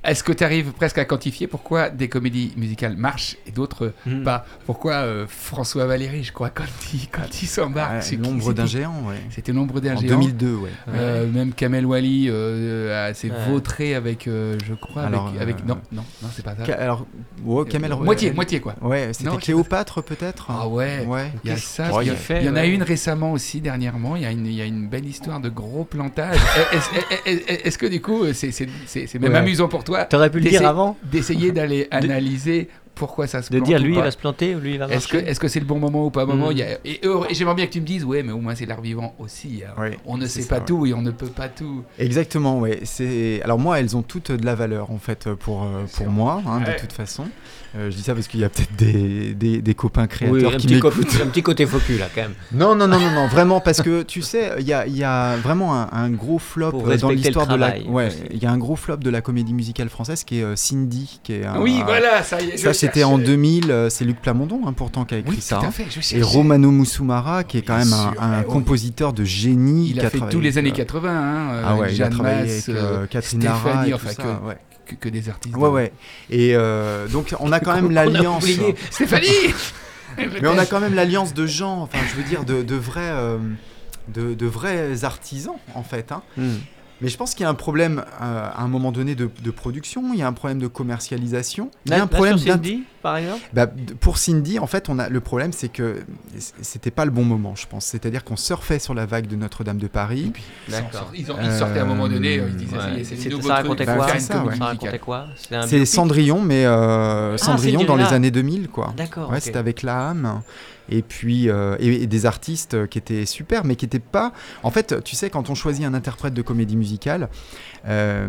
[0.03, 4.23] Est-ce que tu arrives presque à quantifier pourquoi des comédies musicales marchent et d'autres Mhm.
[4.23, 4.45] pas?
[4.65, 8.53] Pourquoi euh, François Valéry, je crois, quand il, quand il s'embarque, Ouais, c'est- L'ombre c'était-
[8.53, 9.15] d'un géant, ouais.
[9.29, 10.19] C'était l'ombre d'un En géant.
[10.19, 10.69] 2002, ouais.
[10.89, 13.35] Euh, même Kamel Wally euh, s'est Ouais.
[13.47, 16.65] vautré avec, euh, je crois, Alors, avec, avec- non, non, non, c'est pas ça.
[16.65, 17.05] Ca- Alors,
[17.45, 17.91] ouais, Kamel...
[17.93, 18.75] Euh, moitié, moitié quoi.
[18.81, 20.47] Ouais, c'était Cléopâtre peut-être?
[20.49, 21.05] Ah ouais.
[21.07, 21.31] Ouais.
[21.45, 21.89] Il y a ça.
[22.01, 22.69] il y a- fait, il y en a ouais.
[22.71, 24.15] une récemment aussi dernièrement.
[24.17, 26.37] Il y a une, il y a une belle histoire de gros plantage.
[27.25, 29.37] Est-ce que du coup c'est même Ouais.
[29.37, 33.57] amusant pour toi T'aurais pu le dire avant d'essayer d'aller analyser pourquoi ça se De
[33.57, 35.39] plante dire ou lui il va se planter ou lui il va Est-ce que est-ce
[35.39, 36.51] que c'est le bon moment ou pas moment Mm.
[36.51, 37.01] Il y a- Et,
[37.31, 39.63] j'aimerais bien que tu me dises ouais, mais au moins c'est l'art vivant aussi.
[39.67, 39.91] hein.
[40.05, 40.65] On ne sait ça, pas ouais.
[40.65, 41.83] tout et on ne peut pas tout.
[41.97, 42.81] Exactement, ouais.
[42.83, 46.43] C'est alors moi, elles ont toutes de la valeur en fait pour euh, pour moi,
[46.45, 46.75] hein, Ouais.
[46.75, 47.25] de toute façon.
[47.75, 50.53] Euh, je dis ça parce qu'il y a peut-être des, des, des copains Oui, créateurs
[50.53, 51.21] un qui petit, co- m'écoutent.
[51.23, 52.33] un petit côté focus là quand même.
[52.51, 55.03] Non, non, non, non, non, vraiment parce que tu sais, il y a, il y
[55.03, 57.73] a vraiment un, un gros flop Pour euh, dans l'histoire de la.
[57.87, 60.55] Ouais, il y a un gros flop de la comédie musicale française qui est euh,
[60.55, 61.59] Cindy, qui est un.
[61.61, 62.57] oui, un- voilà, ça y est.
[62.57, 63.25] Ça c'était en cherchais.
[63.31, 63.71] 2000.
[63.71, 65.57] euh, c'est Luc Plamondon, hein, pourtant, qui a écrit Oui, ça.
[65.57, 65.71] tout à hein.
[65.71, 65.85] fait.
[65.85, 66.21] Je Et cherchais.
[66.21, 68.53] Romano Musumara, qui est quand même un, sûr, un mais oui.
[68.53, 69.87] compositeur de génie.
[69.89, 71.09] Il qui a fait tous les années euh, 80.
[71.09, 74.55] Hein, Ah ouais, il a travaillé Masse, avec Catherine Stéphanie, Lara
[74.99, 75.55] que- des artistes.
[75.55, 75.93] Ouais, ouais.
[76.29, 78.43] Et euh, donc, on a quand même l'alliance.
[78.43, 78.75] oublié.
[78.91, 79.27] Stéphanie
[80.17, 83.01] Mais on a quand même l'alliance de gens, enfin, je veux dire, de, de vrais.
[83.11, 83.37] euh,
[84.09, 86.11] de, de vrais artisans en fait.
[86.11, 86.21] hein.
[86.37, 86.55] Hmm.
[87.03, 89.51] Mais je pense qu'il y a un problème euh, à un moment donné de, de
[89.51, 92.53] production, il y a un problème de commercialisation, il y a un là, problème sur
[92.53, 93.67] Cindy, par exemple Bah,
[93.99, 95.97] pour Cindy, en fait, on a le problème, c'est que
[96.61, 97.85] c'était pas le bon moment, je pense.
[97.85, 100.31] C'est-à-dire qu'on surfait sur la vague de Notre-Dame de Paris.
[100.69, 101.11] D'accord.
[101.13, 103.03] Ils, ont- ils sortaient à un moment donné, Euh, ils disaient, Ouais.
[103.03, 104.55] c'est nouveau ça racontait quoi C'est ça, ouais.
[104.57, 105.25] Ça racontait quoi
[105.85, 108.93] Cendrillon, mais euh, Cendrillon dans les années 2000, quoi.
[108.95, 109.29] D'accord.
[109.29, 110.41] Ouais, c'était avec la âme.
[110.89, 114.33] Et puis, euh, et, et des artistes euh, qui étaient super, mais qui n'étaient pas.
[114.63, 117.29] En fait, tu sais, quand on choisit un interprète de comédie musicale,
[117.87, 118.27] euh,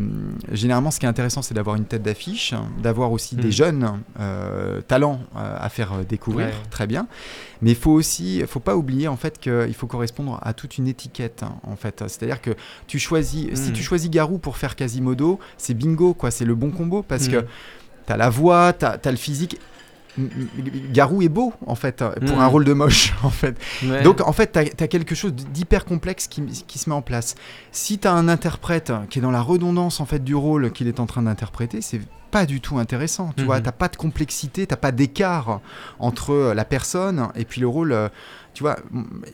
[0.53, 3.41] généralement, ce qui est intéressant, c'est d'avoir une tête d'affiche, d'avoir aussi Hmm.
[3.41, 6.53] des jeunes euh, talents à faire découvrir, Ouais.
[6.71, 7.07] très bien.
[7.63, 10.87] Mais il faut aussi, faut pas oublier en fait qu'il faut correspondre à toute une
[10.87, 12.05] étiquette, hein, en fait.
[12.07, 12.51] C'est-à-dire que
[12.87, 13.73] tu choisis, si Hmm.
[13.73, 16.31] tu choisis Garou pour faire Quasimodo, c'est bingo, quoi.
[16.31, 17.33] C'est le bon combo parce Hmm.
[17.33, 17.45] que
[18.07, 19.59] T'as la voix, t'as as le physique.
[20.93, 23.57] Garou est beau en fait pour un rôle de moche en fait.
[24.03, 27.35] Donc en fait, tu as, quelque chose d'hyper complexe qui, qui, se met en place.
[27.73, 30.89] Si tu as un interprète qui est dans la redondance en fait du rôle qu'il
[30.89, 32.01] est en train d'interpréter, c'est
[32.35, 33.33] pas du tout intéressant.
[33.37, 33.63] Tu vois, mhm.
[33.63, 35.61] t'as pas de complexité, t'as pas d'écart
[36.01, 38.11] entre la personne et puis le rôle.
[38.55, 38.77] Tu vois,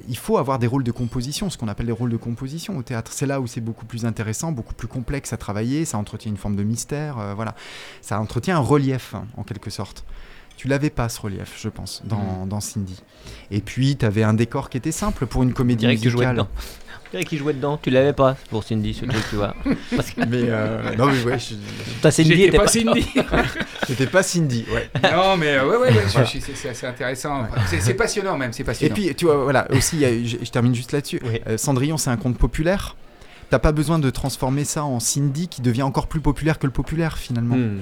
[0.06, 2.82] il faut avoir des rôles de composition, ce qu'on appelle des rôles de composition au
[2.82, 3.10] théâtre.
[3.14, 5.86] C'est là où c'est beaucoup plus intéressant, beaucoup plus complexe à travailler.
[5.86, 7.54] Ça entretient une forme de mystère, euh, voilà.
[8.02, 10.04] Ça entretient un relief en quelque sorte.
[10.60, 12.60] Tu l'avais pas ce relief, je pense, dans, mhm.
[12.60, 13.02] Cindy.
[13.50, 16.44] Et puis, tu avais un décor qui était simple pour une comédie musicale.
[17.10, 19.56] Tu qui jouait dedans, tu l'avais pas pour Cindy ce truc, tu vois.
[20.18, 22.10] Mais euh, non mais ouais, je...
[22.10, 23.06] Cindy était pas, Cindy.
[23.86, 24.90] C'était pas Cindy, ouais.
[25.02, 27.46] Non mais euh, ouais ouais, c'est assez intéressant.
[27.66, 28.94] C'est passionnant même, c'est passionnant.
[28.94, 31.22] Et puis tu vois voilà aussi, je, termine juste là-dessus.
[31.46, 32.96] Euh, Cendrillon c'est un conte populaire.
[33.48, 36.72] T'as pas besoin de transformer ça en Cindy qui devient encore plus populaire que le
[36.72, 37.56] populaire finalement.
[37.56, 37.78] Hmm.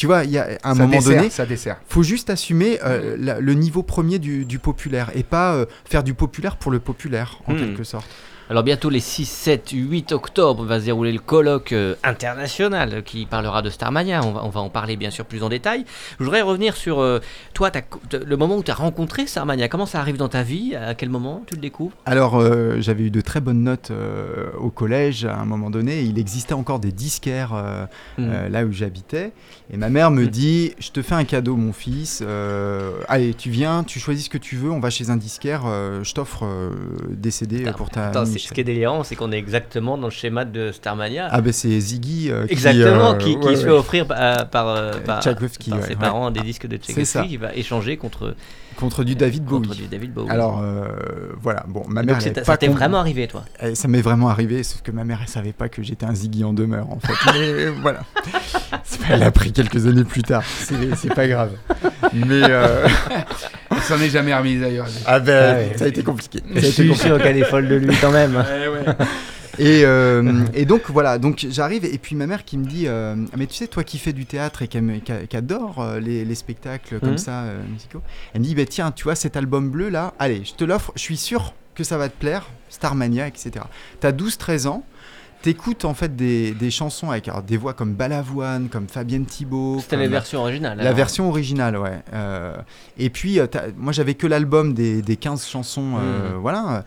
[0.00, 1.76] Tu vois, il y a un moment donné, ça dessert.
[1.86, 6.56] faut juste assumer euh, le niveau premier du, populaire et pas euh, faire du populaire
[6.56, 7.58] pour le populaire, en hmm.
[7.58, 8.08] quelque sorte.
[8.50, 13.24] Alors bientôt les 6, 7, 8 octobre va se dérouler le colloque euh, international qui
[13.24, 14.24] parlera de Starmania.
[14.24, 15.84] On va, on va en parler bien sûr plus en détail.
[16.18, 17.20] Je voudrais revenir sur euh,
[17.54, 17.70] toi,
[18.12, 19.68] le moment où tu as rencontré Starmania.
[19.68, 20.74] Comment ça arrive dans ta vie?
[20.74, 21.92] À quel moment tu le découvres?
[22.06, 23.92] Alors euh, j'avais eu de très bonnes notes
[24.58, 26.02] au collège à un moment donné.
[26.02, 27.52] Il existait encore des disquaires
[28.18, 28.48] hmm.
[28.50, 29.30] là où j'habitais.
[29.72, 30.28] Et ma mère me hmm.
[30.28, 32.20] dit, je te fais un cadeau mon fils.
[33.06, 34.72] allez, tu viens, tu choisis ce que tu veux.
[34.72, 35.62] On va chez un disquaire.
[36.02, 36.44] je t'offre
[37.10, 38.10] des CD pour ta
[38.48, 41.28] ce qui est délirant, c'est qu'on est exactement dans le schéma de Starmania.
[41.30, 46.30] Ah ben c'est Ziggy euh, qui, euh, qui, se fait offrir par, par, ses parents
[46.30, 48.34] des disques de Tchaikovsky, qui va échanger contre
[48.80, 49.68] contre du David Bowie.
[49.68, 50.30] Contre du David Bowie.
[50.30, 50.88] Alors euh,
[51.40, 52.18] voilà, bon, ma mère.
[52.18, 53.44] Donc ça t'est vraiment arrivé, toi?
[53.62, 56.14] Eh, Ça m'est vraiment arrivé, sauf que ma mère, elle savait pas que j'étais un
[56.14, 57.12] Ziggy en demeure, en fait.
[57.32, 58.00] Mais voilà,
[59.08, 60.42] elle a appris quelques années plus tard.
[60.96, 61.52] C'est pas grave.
[62.12, 62.88] Mais euh...
[63.82, 64.86] ça n'est jamais remis d'ailleurs.
[65.06, 66.40] Ah ben, ah ça a été compliqué.
[66.54, 68.34] Je suis sûr qu'elle est folle de lui quand même.
[68.34, 68.94] ouais, ouais.
[69.60, 73.14] Et, euh, et, donc voilà, donc j'arrive et puis ma mère qui me dit, euh,
[73.36, 74.78] mais tu sais, toi qui fais du théâtre et qui,
[75.36, 77.18] adore euh, les, les, spectacles comme mhm.
[77.18, 78.00] ça musicaux,
[78.32, 80.92] elle me dit, bah, tiens, tu vois cet album bleu là, allez, je te l'offre,
[80.94, 83.66] je suis sûr que ça va te plaire, Starmania, etc.
[84.00, 84.82] T'as 12-13 ans,
[85.42, 89.80] t'écoutes en fait des, des chansons avec des voix comme Balavoine, comme Fabienne Thibault.
[89.80, 90.78] C'était la version originale.
[90.78, 92.00] La version originale, ouais.
[92.96, 93.38] et puis,
[93.76, 96.36] moi j'avais que l'album des, des, 15 chansons, mhm.
[96.40, 96.84] voilà.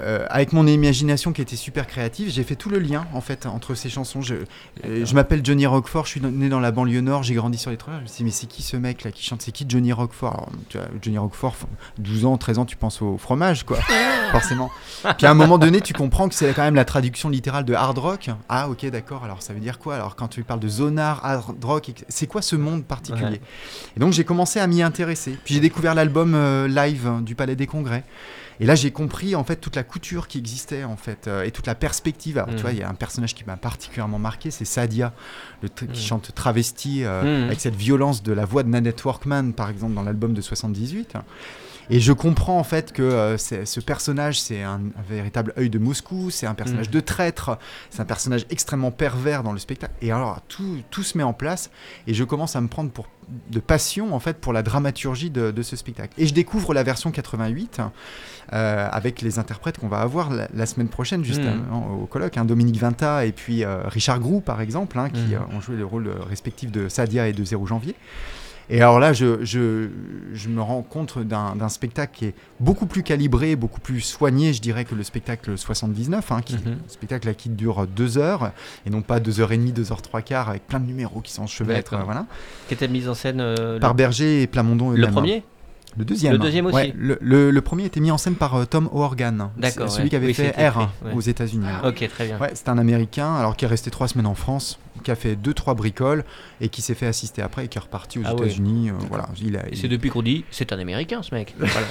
[0.00, 3.46] Euh, avec mon imagination qui était super créative, j'ai fait tout le lien en fait
[3.46, 4.22] entre ces chansons.
[4.22, 4.34] Je,
[4.84, 7.70] euh, je m'appelle Johnny Roquefort, je suis né dans la banlieue nord, j'ai grandi sur
[7.70, 7.94] les trois.
[7.98, 9.42] Je me suis dit, mais c'est qui ce mec là qui chante?
[9.42, 9.90] C'est qui Johnny
[10.68, 11.56] tu vois, Johnny Roquefort,
[11.98, 13.78] 12 ans, 13 ans, tu penses au fromage quoi,
[14.32, 14.70] forcément.
[15.18, 17.74] Puis à un moment donné, tu comprends que c'est quand même la traduction littérale de
[17.74, 18.30] hard rock.
[18.48, 19.96] Ah ok, d'accord, alors ça veut dire quoi?
[19.96, 23.40] Alors quand tu parles de zonar, hard rock, c'est quoi ce monde particulier?
[23.96, 25.36] Et donc j'ai commencé à m'y intéresser.
[25.44, 28.04] Puis j'ai découvert l'album euh, live du Palais des Congrès.
[28.60, 31.50] Et là, j'ai compris en fait toute la couture qui existait en fait euh, et
[31.50, 32.36] toute la perspective.
[32.36, 35.14] Alors, tu vois, il y a un personnage qui m'a particulièrement marqué, c'est Sadia,
[35.62, 35.94] le qui mm.
[35.94, 37.44] chante travesti euh, mm.
[37.46, 41.14] avec cette violence de la voix de Nanette Workman, par exemple, dans l'album de 78.
[41.88, 46.30] Et je comprends en fait que euh, ce personnage, c'est un, véritable œil de Moscou,
[46.30, 46.92] c'est un personnage mm.
[46.92, 47.58] de traître,
[47.90, 49.92] c'est un personnage extrêmement pervers dans le spectacle.
[50.02, 51.70] Et alors tout, tout, se met en place
[52.06, 53.08] et je commence à me prendre pour,
[53.50, 56.14] de passion en fait pour la dramaturgie de, de ce spectacle.
[56.18, 57.80] Et je découvre la version 88
[58.52, 62.02] euh, avec les interprètes qu'on va avoir la, semaine prochaine juste mm.
[62.02, 65.56] au colloque, hein, Dominique Vinta et puis euh, Richard Grou par exemple, hein, qui mm.
[65.56, 67.94] ont joué les rôles respectifs de Sadia et de 0 janvier.
[68.72, 69.88] Et alors là, je, je,
[70.32, 74.62] je me rends compte d'un spectacle qui est beaucoup plus calibré, beaucoup plus soigné, je
[74.62, 76.78] dirais, que le spectacle 79, hein, qui, mhm.
[76.86, 78.52] un spectacle qui dure deux heures,
[78.86, 81.20] et non pas deux heures et demie, deux heures trois quarts, avec plein de numéros
[81.20, 81.98] qui s'enchevêtrent.
[82.04, 82.26] voilà.
[82.68, 84.92] Qui était mis en scène euh, Par Berger et Plamondon.
[84.92, 85.42] Le premier?
[85.96, 86.32] Le deuxième.
[86.32, 86.92] Le deuxième aussi.
[86.96, 87.18] le,
[87.50, 89.50] le, premier était mis en scène par euh, Tom O'Organ.
[89.56, 89.90] D'accord.
[89.90, 91.66] Celui qui avait fait R aux États-Unis.
[91.84, 92.38] Ok, très bien.
[92.38, 95.36] Ouais, c'est un Américain, alors qui est resté trois semaines en France, qui a fait
[95.36, 96.24] deux trois bricoles
[96.60, 98.90] et qui s'est fait assister après et qui est reparti aux ah États-Unis.
[98.90, 99.28] Euh, voilà.
[99.42, 101.54] Il a, C'est depuis qu'on dit c'est un Américain ce mec.
[101.58, 101.86] voilà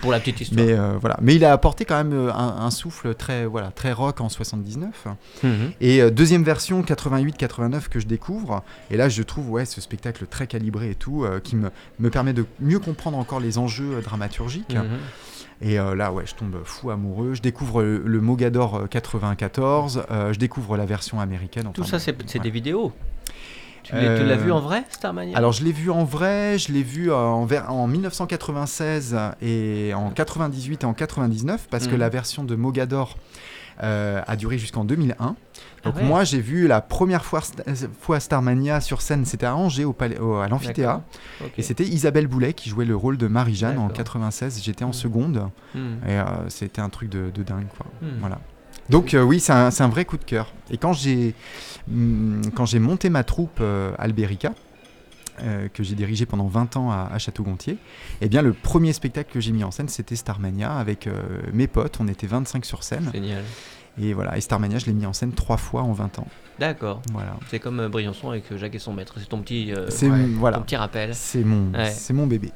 [0.00, 0.64] pour la petite histoire.
[0.64, 3.92] Mais euh, voilà, mais il a apporté quand même euh, un, souffle très voilà très
[3.92, 5.06] rock en 79.
[5.42, 5.72] Mhm.
[5.80, 8.62] Et euh, deuxième version 88-89 que je découvre.
[8.90, 12.32] Et là, je trouve ouais ce spectacle très calibré et tout qui me, me permet
[12.32, 14.74] de mieux comprendre encore les enjeux dramaturgiques.
[14.74, 14.98] Mhm.
[15.60, 17.34] Et là, ouais, je tombe fou amoureux.
[17.34, 20.04] Je découvre le, Mogador 94.
[20.10, 21.70] je découvre la version américaine.
[21.72, 22.92] Tout ça, c'est des vidéos.
[23.82, 25.36] Tu l'as vu en vrai, Starmania?
[25.36, 30.82] Alors, je l'ai vu en vrai, je l'ai vu en, en 1996 et en 98
[30.82, 31.98] et en 99, parce que mhm.
[32.00, 33.16] la version de Mogador
[33.80, 35.14] a duré jusqu'en 2001.
[35.18, 35.34] Ah
[35.88, 36.04] Donc ouais.
[36.04, 37.40] moi j'ai vu la première fois,
[38.00, 41.02] fois Starmania sur scène, c'était à Angers au palais- au- à l'amphithéâtre.
[41.58, 43.96] Et c'était Isabelle Boulet qui jouait le rôle de Marie-Jeanne en D'accord.
[43.96, 44.62] 96.
[44.62, 44.92] J'étais en Mhm.
[44.92, 45.78] seconde Hmm.
[46.06, 47.66] et euh, c'était un truc de, de dingue.
[47.76, 47.86] Quoi.
[48.02, 48.18] Hmm.
[48.20, 48.38] Voilà.
[48.90, 50.52] Donc euh, oui, c'est un, vrai coup de cœur.
[50.70, 51.34] Et quand j'ai
[52.54, 54.52] quand j'ai monté ma troupe euh, Alberica,
[55.42, 57.78] euh, que j'ai dirigé pendant 20 ans à, à Château-Gontier,
[58.20, 61.66] eh bien le premier spectacle que j'ai mis en scène, c'était Starmania avec euh, mes
[61.66, 61.98] potes.
[62.00, 63.10] On était 25 sur scène.
[63.12, 63.42] Génial.
[64.00, 66.26] Et voilà, et Starmania, je l'ai mis en scène trois fois en 20 ans.
[66.58, 67.02] D'accord.
[67.12, 67.36] Voilà.
[67.50, 69.14] C'est comme euh, Briançon avec Jacques et son maître.
[69.18, 71.14] C'est ton petit, euh, ton voilà, petit rappel.
[71.14, 71.90] c'est mon, Ouais.
[71.90, 72.52] c'est mon bébé.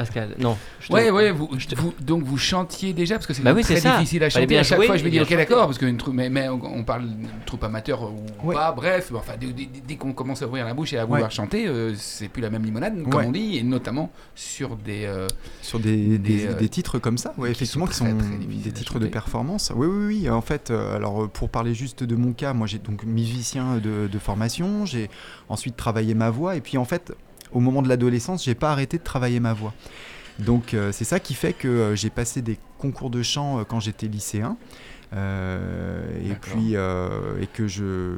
[0.00, 0.56] Pascal, non.
[0.88, 3.62] Ouais, ouais, vous, je te- vous- donc vous chantiez déjà parce que c'est Bah oui,
[3.62, 3.98] très ça.
[3.98, 4.46] difficile à chanter.
[4.46, 6.48] bien À chaque jouer fois, je me dis ok, d'accord, parce qu'une troupe, mais, mais
[6.48, 8.16] on, on parle d'une troupe amateur ou
[8.48, 8.54] Ouais.
[8.54, 11.24] pas, bref, enfin, dès, dès- dès qu'on commence à ouvrir la bouche et à vouloir
[11.24, 11.30] Ouais.
[11.30, 13.26] chanter, euh, c'est plus la même limonade, comme Ouais.
[13.26, 15.04] on dit, et notamment sur des.
[15.04, 15.26] euh,
[15.60, 18.16] Sur des, des, Des, euh, des titres comme ça, ouais, qui effectivement, sont qui sont
[18.16, 19.70] très des titres de performance.
[19.76, 20.30] Oui, oui, oui.
[20.30, 24.08] En fait, euh, alors pour parler juste de mon cas, moi j'ai donc musicien de,
[24.10, 25.10] de formation, j'ai
[25.50, 27.12] ensuite travaillé ma voix, et puis en fait,
[27.52, 29.74] au moment de l'adolescence, j'ai pas arrêté de travailler ma voix.
[30.38, 33.64] Donc euh, c'est ça qui fait que euh, j'ai passé des concours de chant euh,
[33.64, 34.56] quand j'étais lycéen.
[35.12, 38.14] Et puis et que je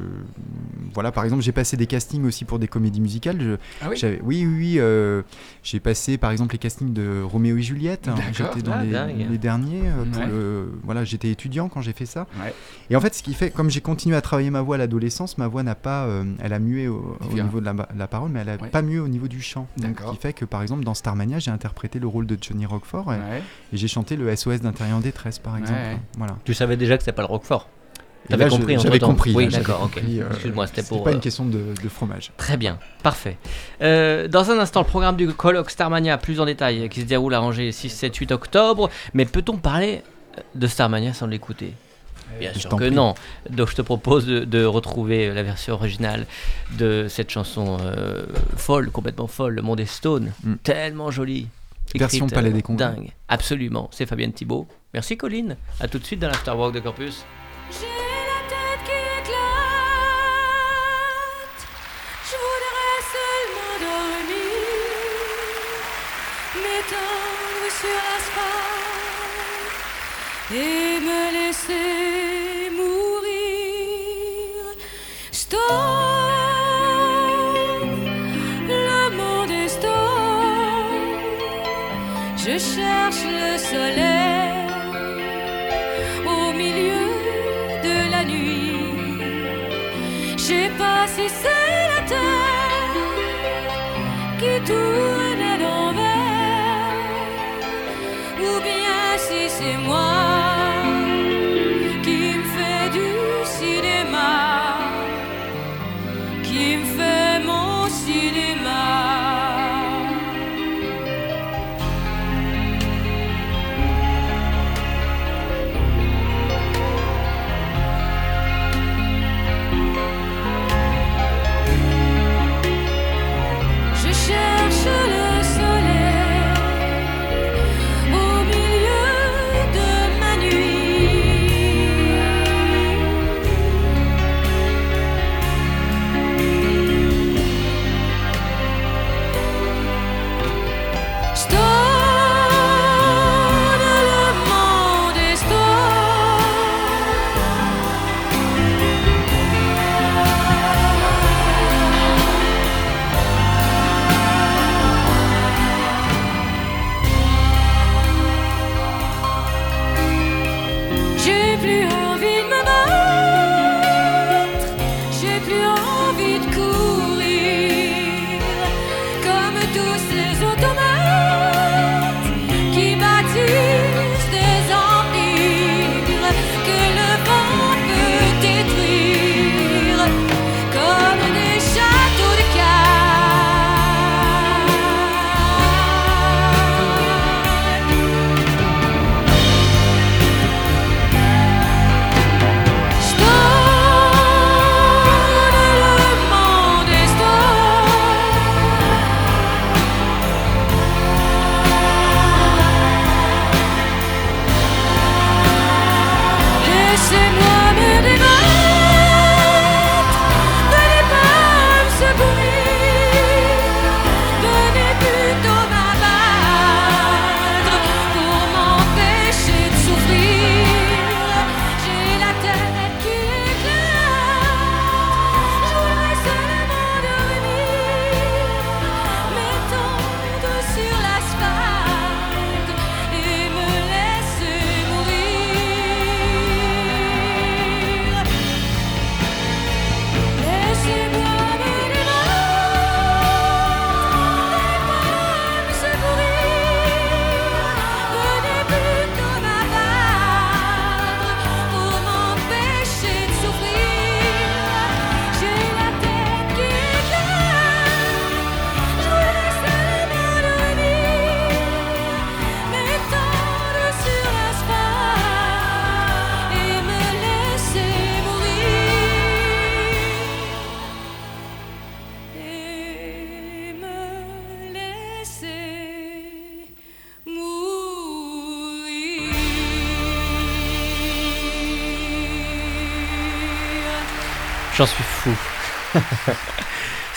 [0.95, 3.97] voilà par exemple j'ai passé des castings aussi pour des comédies musicales Je- Ah oui
[3.97, 5.23] j'avais- oui, oui, oui, euh,
[5.63, 8.09] j'ai passé par exemple les castings de Roméo et Juliette.
[8.09, 8.55] hein, D'accord.
[8.55, 8.91] J'étais dans Ah, les,
[9.39, 9.83] derniers.
[9.89, 10.27] euh, pour Ouais.
[10.29, 12.27] le- voilà, j'étais étudiant quand j'ai fait ça.
[12.43, 12.55] Ouais.
[12.91, 15.39] Et en fait, ce qui fait, comme j'ai continué à travailler ma voix à l'adolescence,
[15.39, 18.41] ma voix n'a pas, euh, elle a mué au, niveau de la, la parole, mais
[18.41, 18.69] elle a Ouais.
[18.69, 19.67] pas mué au niveau du chant.
[19.79, 22.67] Donc, ce qui fait que par exemple dans Starmania, j'ai interprété le rôle de Johnny
[22.67, 23.43] Roquefort et, Ouais.
[23.73, 25.79] et j'ai chanté le SOS d'intérieur en détresse par exemple.
[25.79, 25.99] Ouais.
[26.19, 26.37] Voilà.
[26.45, 27.69] Tu savais déjà que c'était pas le Roquefort?
[28.29, 29.33] T'avais compris J'avais compris.
[29.35, 30.01] Oui, d'accord, ok.
[30.05, 32.31] euh, Excuse-moi, c'était pour, pas euh, une question de, de fromage.
[32.37, 33.37] Très bien, parfait.
[33.83, 37.35] Euh, dans un instant, le programme du colloque Starmania plus en détail qui se déroule
[37.35, 38.91] à Angers 6, 7, 8 octobre.
[39.15, 40.03] Mais peut-on parler
[40.55, 41.75] de Starmania sans l'écouter?
[42.41, 42.91] Bien Je sûr que prie.
[42.91, 43.15] non.
[43.51, 46.25] Donc je te propose de, de retrouver la version originale
[46.79, 48.25] de cette chanson euh,
[48.57, 50.33] folle, complètement folle, Le Monde est Stone.
[50.45, 50.55] Mm.
[50.63, 51.49] Tellement jolie.
[51.95, 52.87] Version Palais euh, des Congrès.
[52.87, 53.11] Dingue.
[53.29, 53.91] Absolument.
[53.93, 54.67] C'est Fabienne Thibault.
[54.95, 55.57] Merci Colline.
[55.81, 57.25] À tout de suite dans l'Afterwork de Campus.
[70.51, 74.61] Et me laisser mourir.
[75.31, 76.13] Stop.
[82.45, 84.67] Je cherche le soleil
[86.27, 87.09] au milieu
[87.85, 88.75] de la nuit.
[90.37, 92.97] Je sais pas si c'est la terre
[94.41, 95.22] qui tourne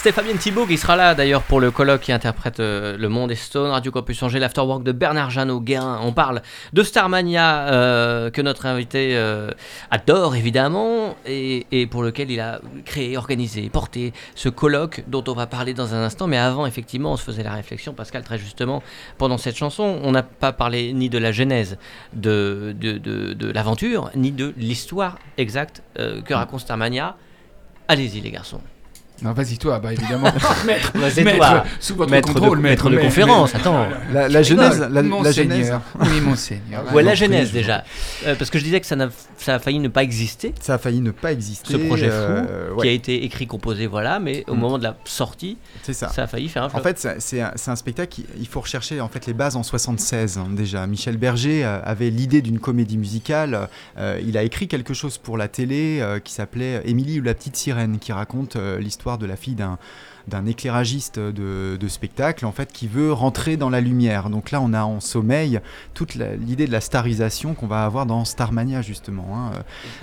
[0.05, 3.31] C'était Fabien Thibault qui sera là d'ailleurs pour le colloque qui interprète euh, Le Monde
[3.31, 5.99] est Stone, Radio Campus Angers, l'Afterwork de Bernard Jeannot Guérin.
[6.03, 9.49] On parle de Starmania euh, que notre invité euh,
[9.89, 15.47] adore évidemment et, pour lequel il a créé, organisé, porté ce colloque dont on va
[15.47, 16.27] parler dans un instant.
[16.27, 18.83] Mais avant, effectivement, on se faisait la réflexion, Pascal, très justement,
[19.17, 21.79] pendant cette chanson, on n'a pas parlé ni de la genèse
[22.13, 27.15] de, de, l'aventure, ni de l'histoire exacte que raconte Starmania.
[27.87, 28.61] Allez-y les garçons.
[29.21, 30.31] Non, vas-y, toi, bah évidemment.
[30.65, 31.63] maître, c'est toi.
[31.79, 33.67] sous votre Maître de- contrôle, maître de maître, conférence, maître.
[33.69, 33.87] attends.
[34.13, 36.83] La, la genèse, la, genèse, Oui, monseigneur.
[36.93, 37.83] Ouais, la genèse déjà.
[38.25, 40.73] Euh, parce que je disais que ça, n'a- ça a failli ne pas exister, ça
[40.75, 41.73] a failli ne pas exister.
[41.73, 44.59] ce projet fou, euh, qui a été écrit, composé, voilà, mais au Mm.
[44.59, 46.09] moment de la sortie, c'est ça.
[46.09, 46.79] ça a failli faire un flop.
[46.79, 49.55] En fait, c'est- c'est un, un spectacle, qui- il faut rechercher en fait les bases
[49.55, 50.85] en 76 hein, déjà.
[50.87, 53.69] Michel Berger euh, avait l'idée d'une comédie musicale.
[53.97, 57.33] euh, il a écrit quelque chose pour la télé euh, qui s'appelait Émilie ou la
[57.33, 58.77] petite sirène, qui raconte euh,
[59.17, 59.77] de la fille d'un
[60.27, 64.29] d'un éclairagiste de, de spectacle en fait qui veut rentrer dans la lumière.
[64.29, 65.59] Donc là, on a en sommeil
[65.93, 69.27] toute l'idée de la starisation qu'on va avoir dans Starmania justement.
[69.35, 69.51] hein.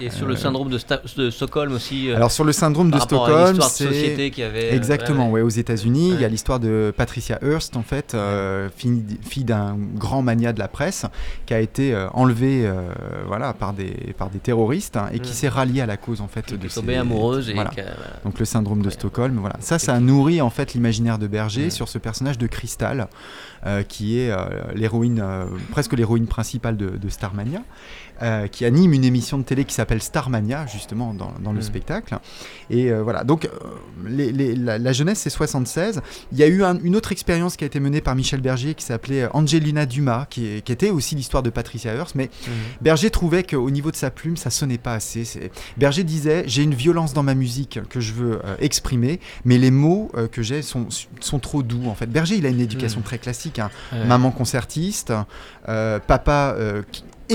[0.00, 2.90] Et sur euh, le syndrome de, Sta- de Stockholm aussi, euh, Alors sur le syndrome
[2.90, 6.28] de Stockholm, c'est euh, Exactement, ouais, ouais, aux États-Unis, il y a Ouais.
[6.28, 11.04] l'histoire de Patricia Hearst, en fait, euh, fille, fille d'un grand mania de la presse,
[11.46, 12.90] qui a été euh, enlevée, euh,
[13.26, 15.35] voilà, par des par des terroristes hein, et qui Mm.
[15.35, 17.70] s'est ralliée à la cause en fait de tombée amoureuse et voilà.
[18.24, 18.92] Donc le syndrome de Ouais.
[18.92, 19.56] Stockholm, voilà.
[19.61, 23.09] Ça, ça a nourri en fait l'imaginaire de Berger sur ce personnage de Crystal,
[23.64, 24.44] euh, qui est euh,
[24.75, 27.62] l'héroïne, euh, presque l'héroïne principale de, de Starmania,
[28.22, 31.62] euh, qui anime une émission de télé qui s'appelle Starmania, justement, dans, dans le Mm.
[31.62, 32.18] spectacle.
[32.70, 33.48] Et euh, voilà, donc euh,
[34.06, 36.00] les- les- la, la jeunesse, c'est 76.
[36.32, 38.74] Il y a eu un- une autre expérience qui a été menée par Michel Berger
[38.74, 42.52] qui s'appelait Angelina Dumas, qui, était aussi l'histoire de Patricia Hearst, mais Mhm.
[42.80, 45.50] Berger trouvait qu'au niveau de sa plume, ça sonnait pas assez.
[45.76, 50.11] Berger disait J'ai une violence dans ma musique que je veux exprimer, mais les mots
[50.30, 50.87] que j'ai sont,
[51.20, 51.87] sont trop doux.
[51.88, 53.04] En fait, Berger, il a une éducation Mm.
[53.04, 53.70] très classique hein.
[53.92, 54.04] Ouais.
[54.06, 55.12] maman concertiste,
[55.68, 56.82] euh, papa euh,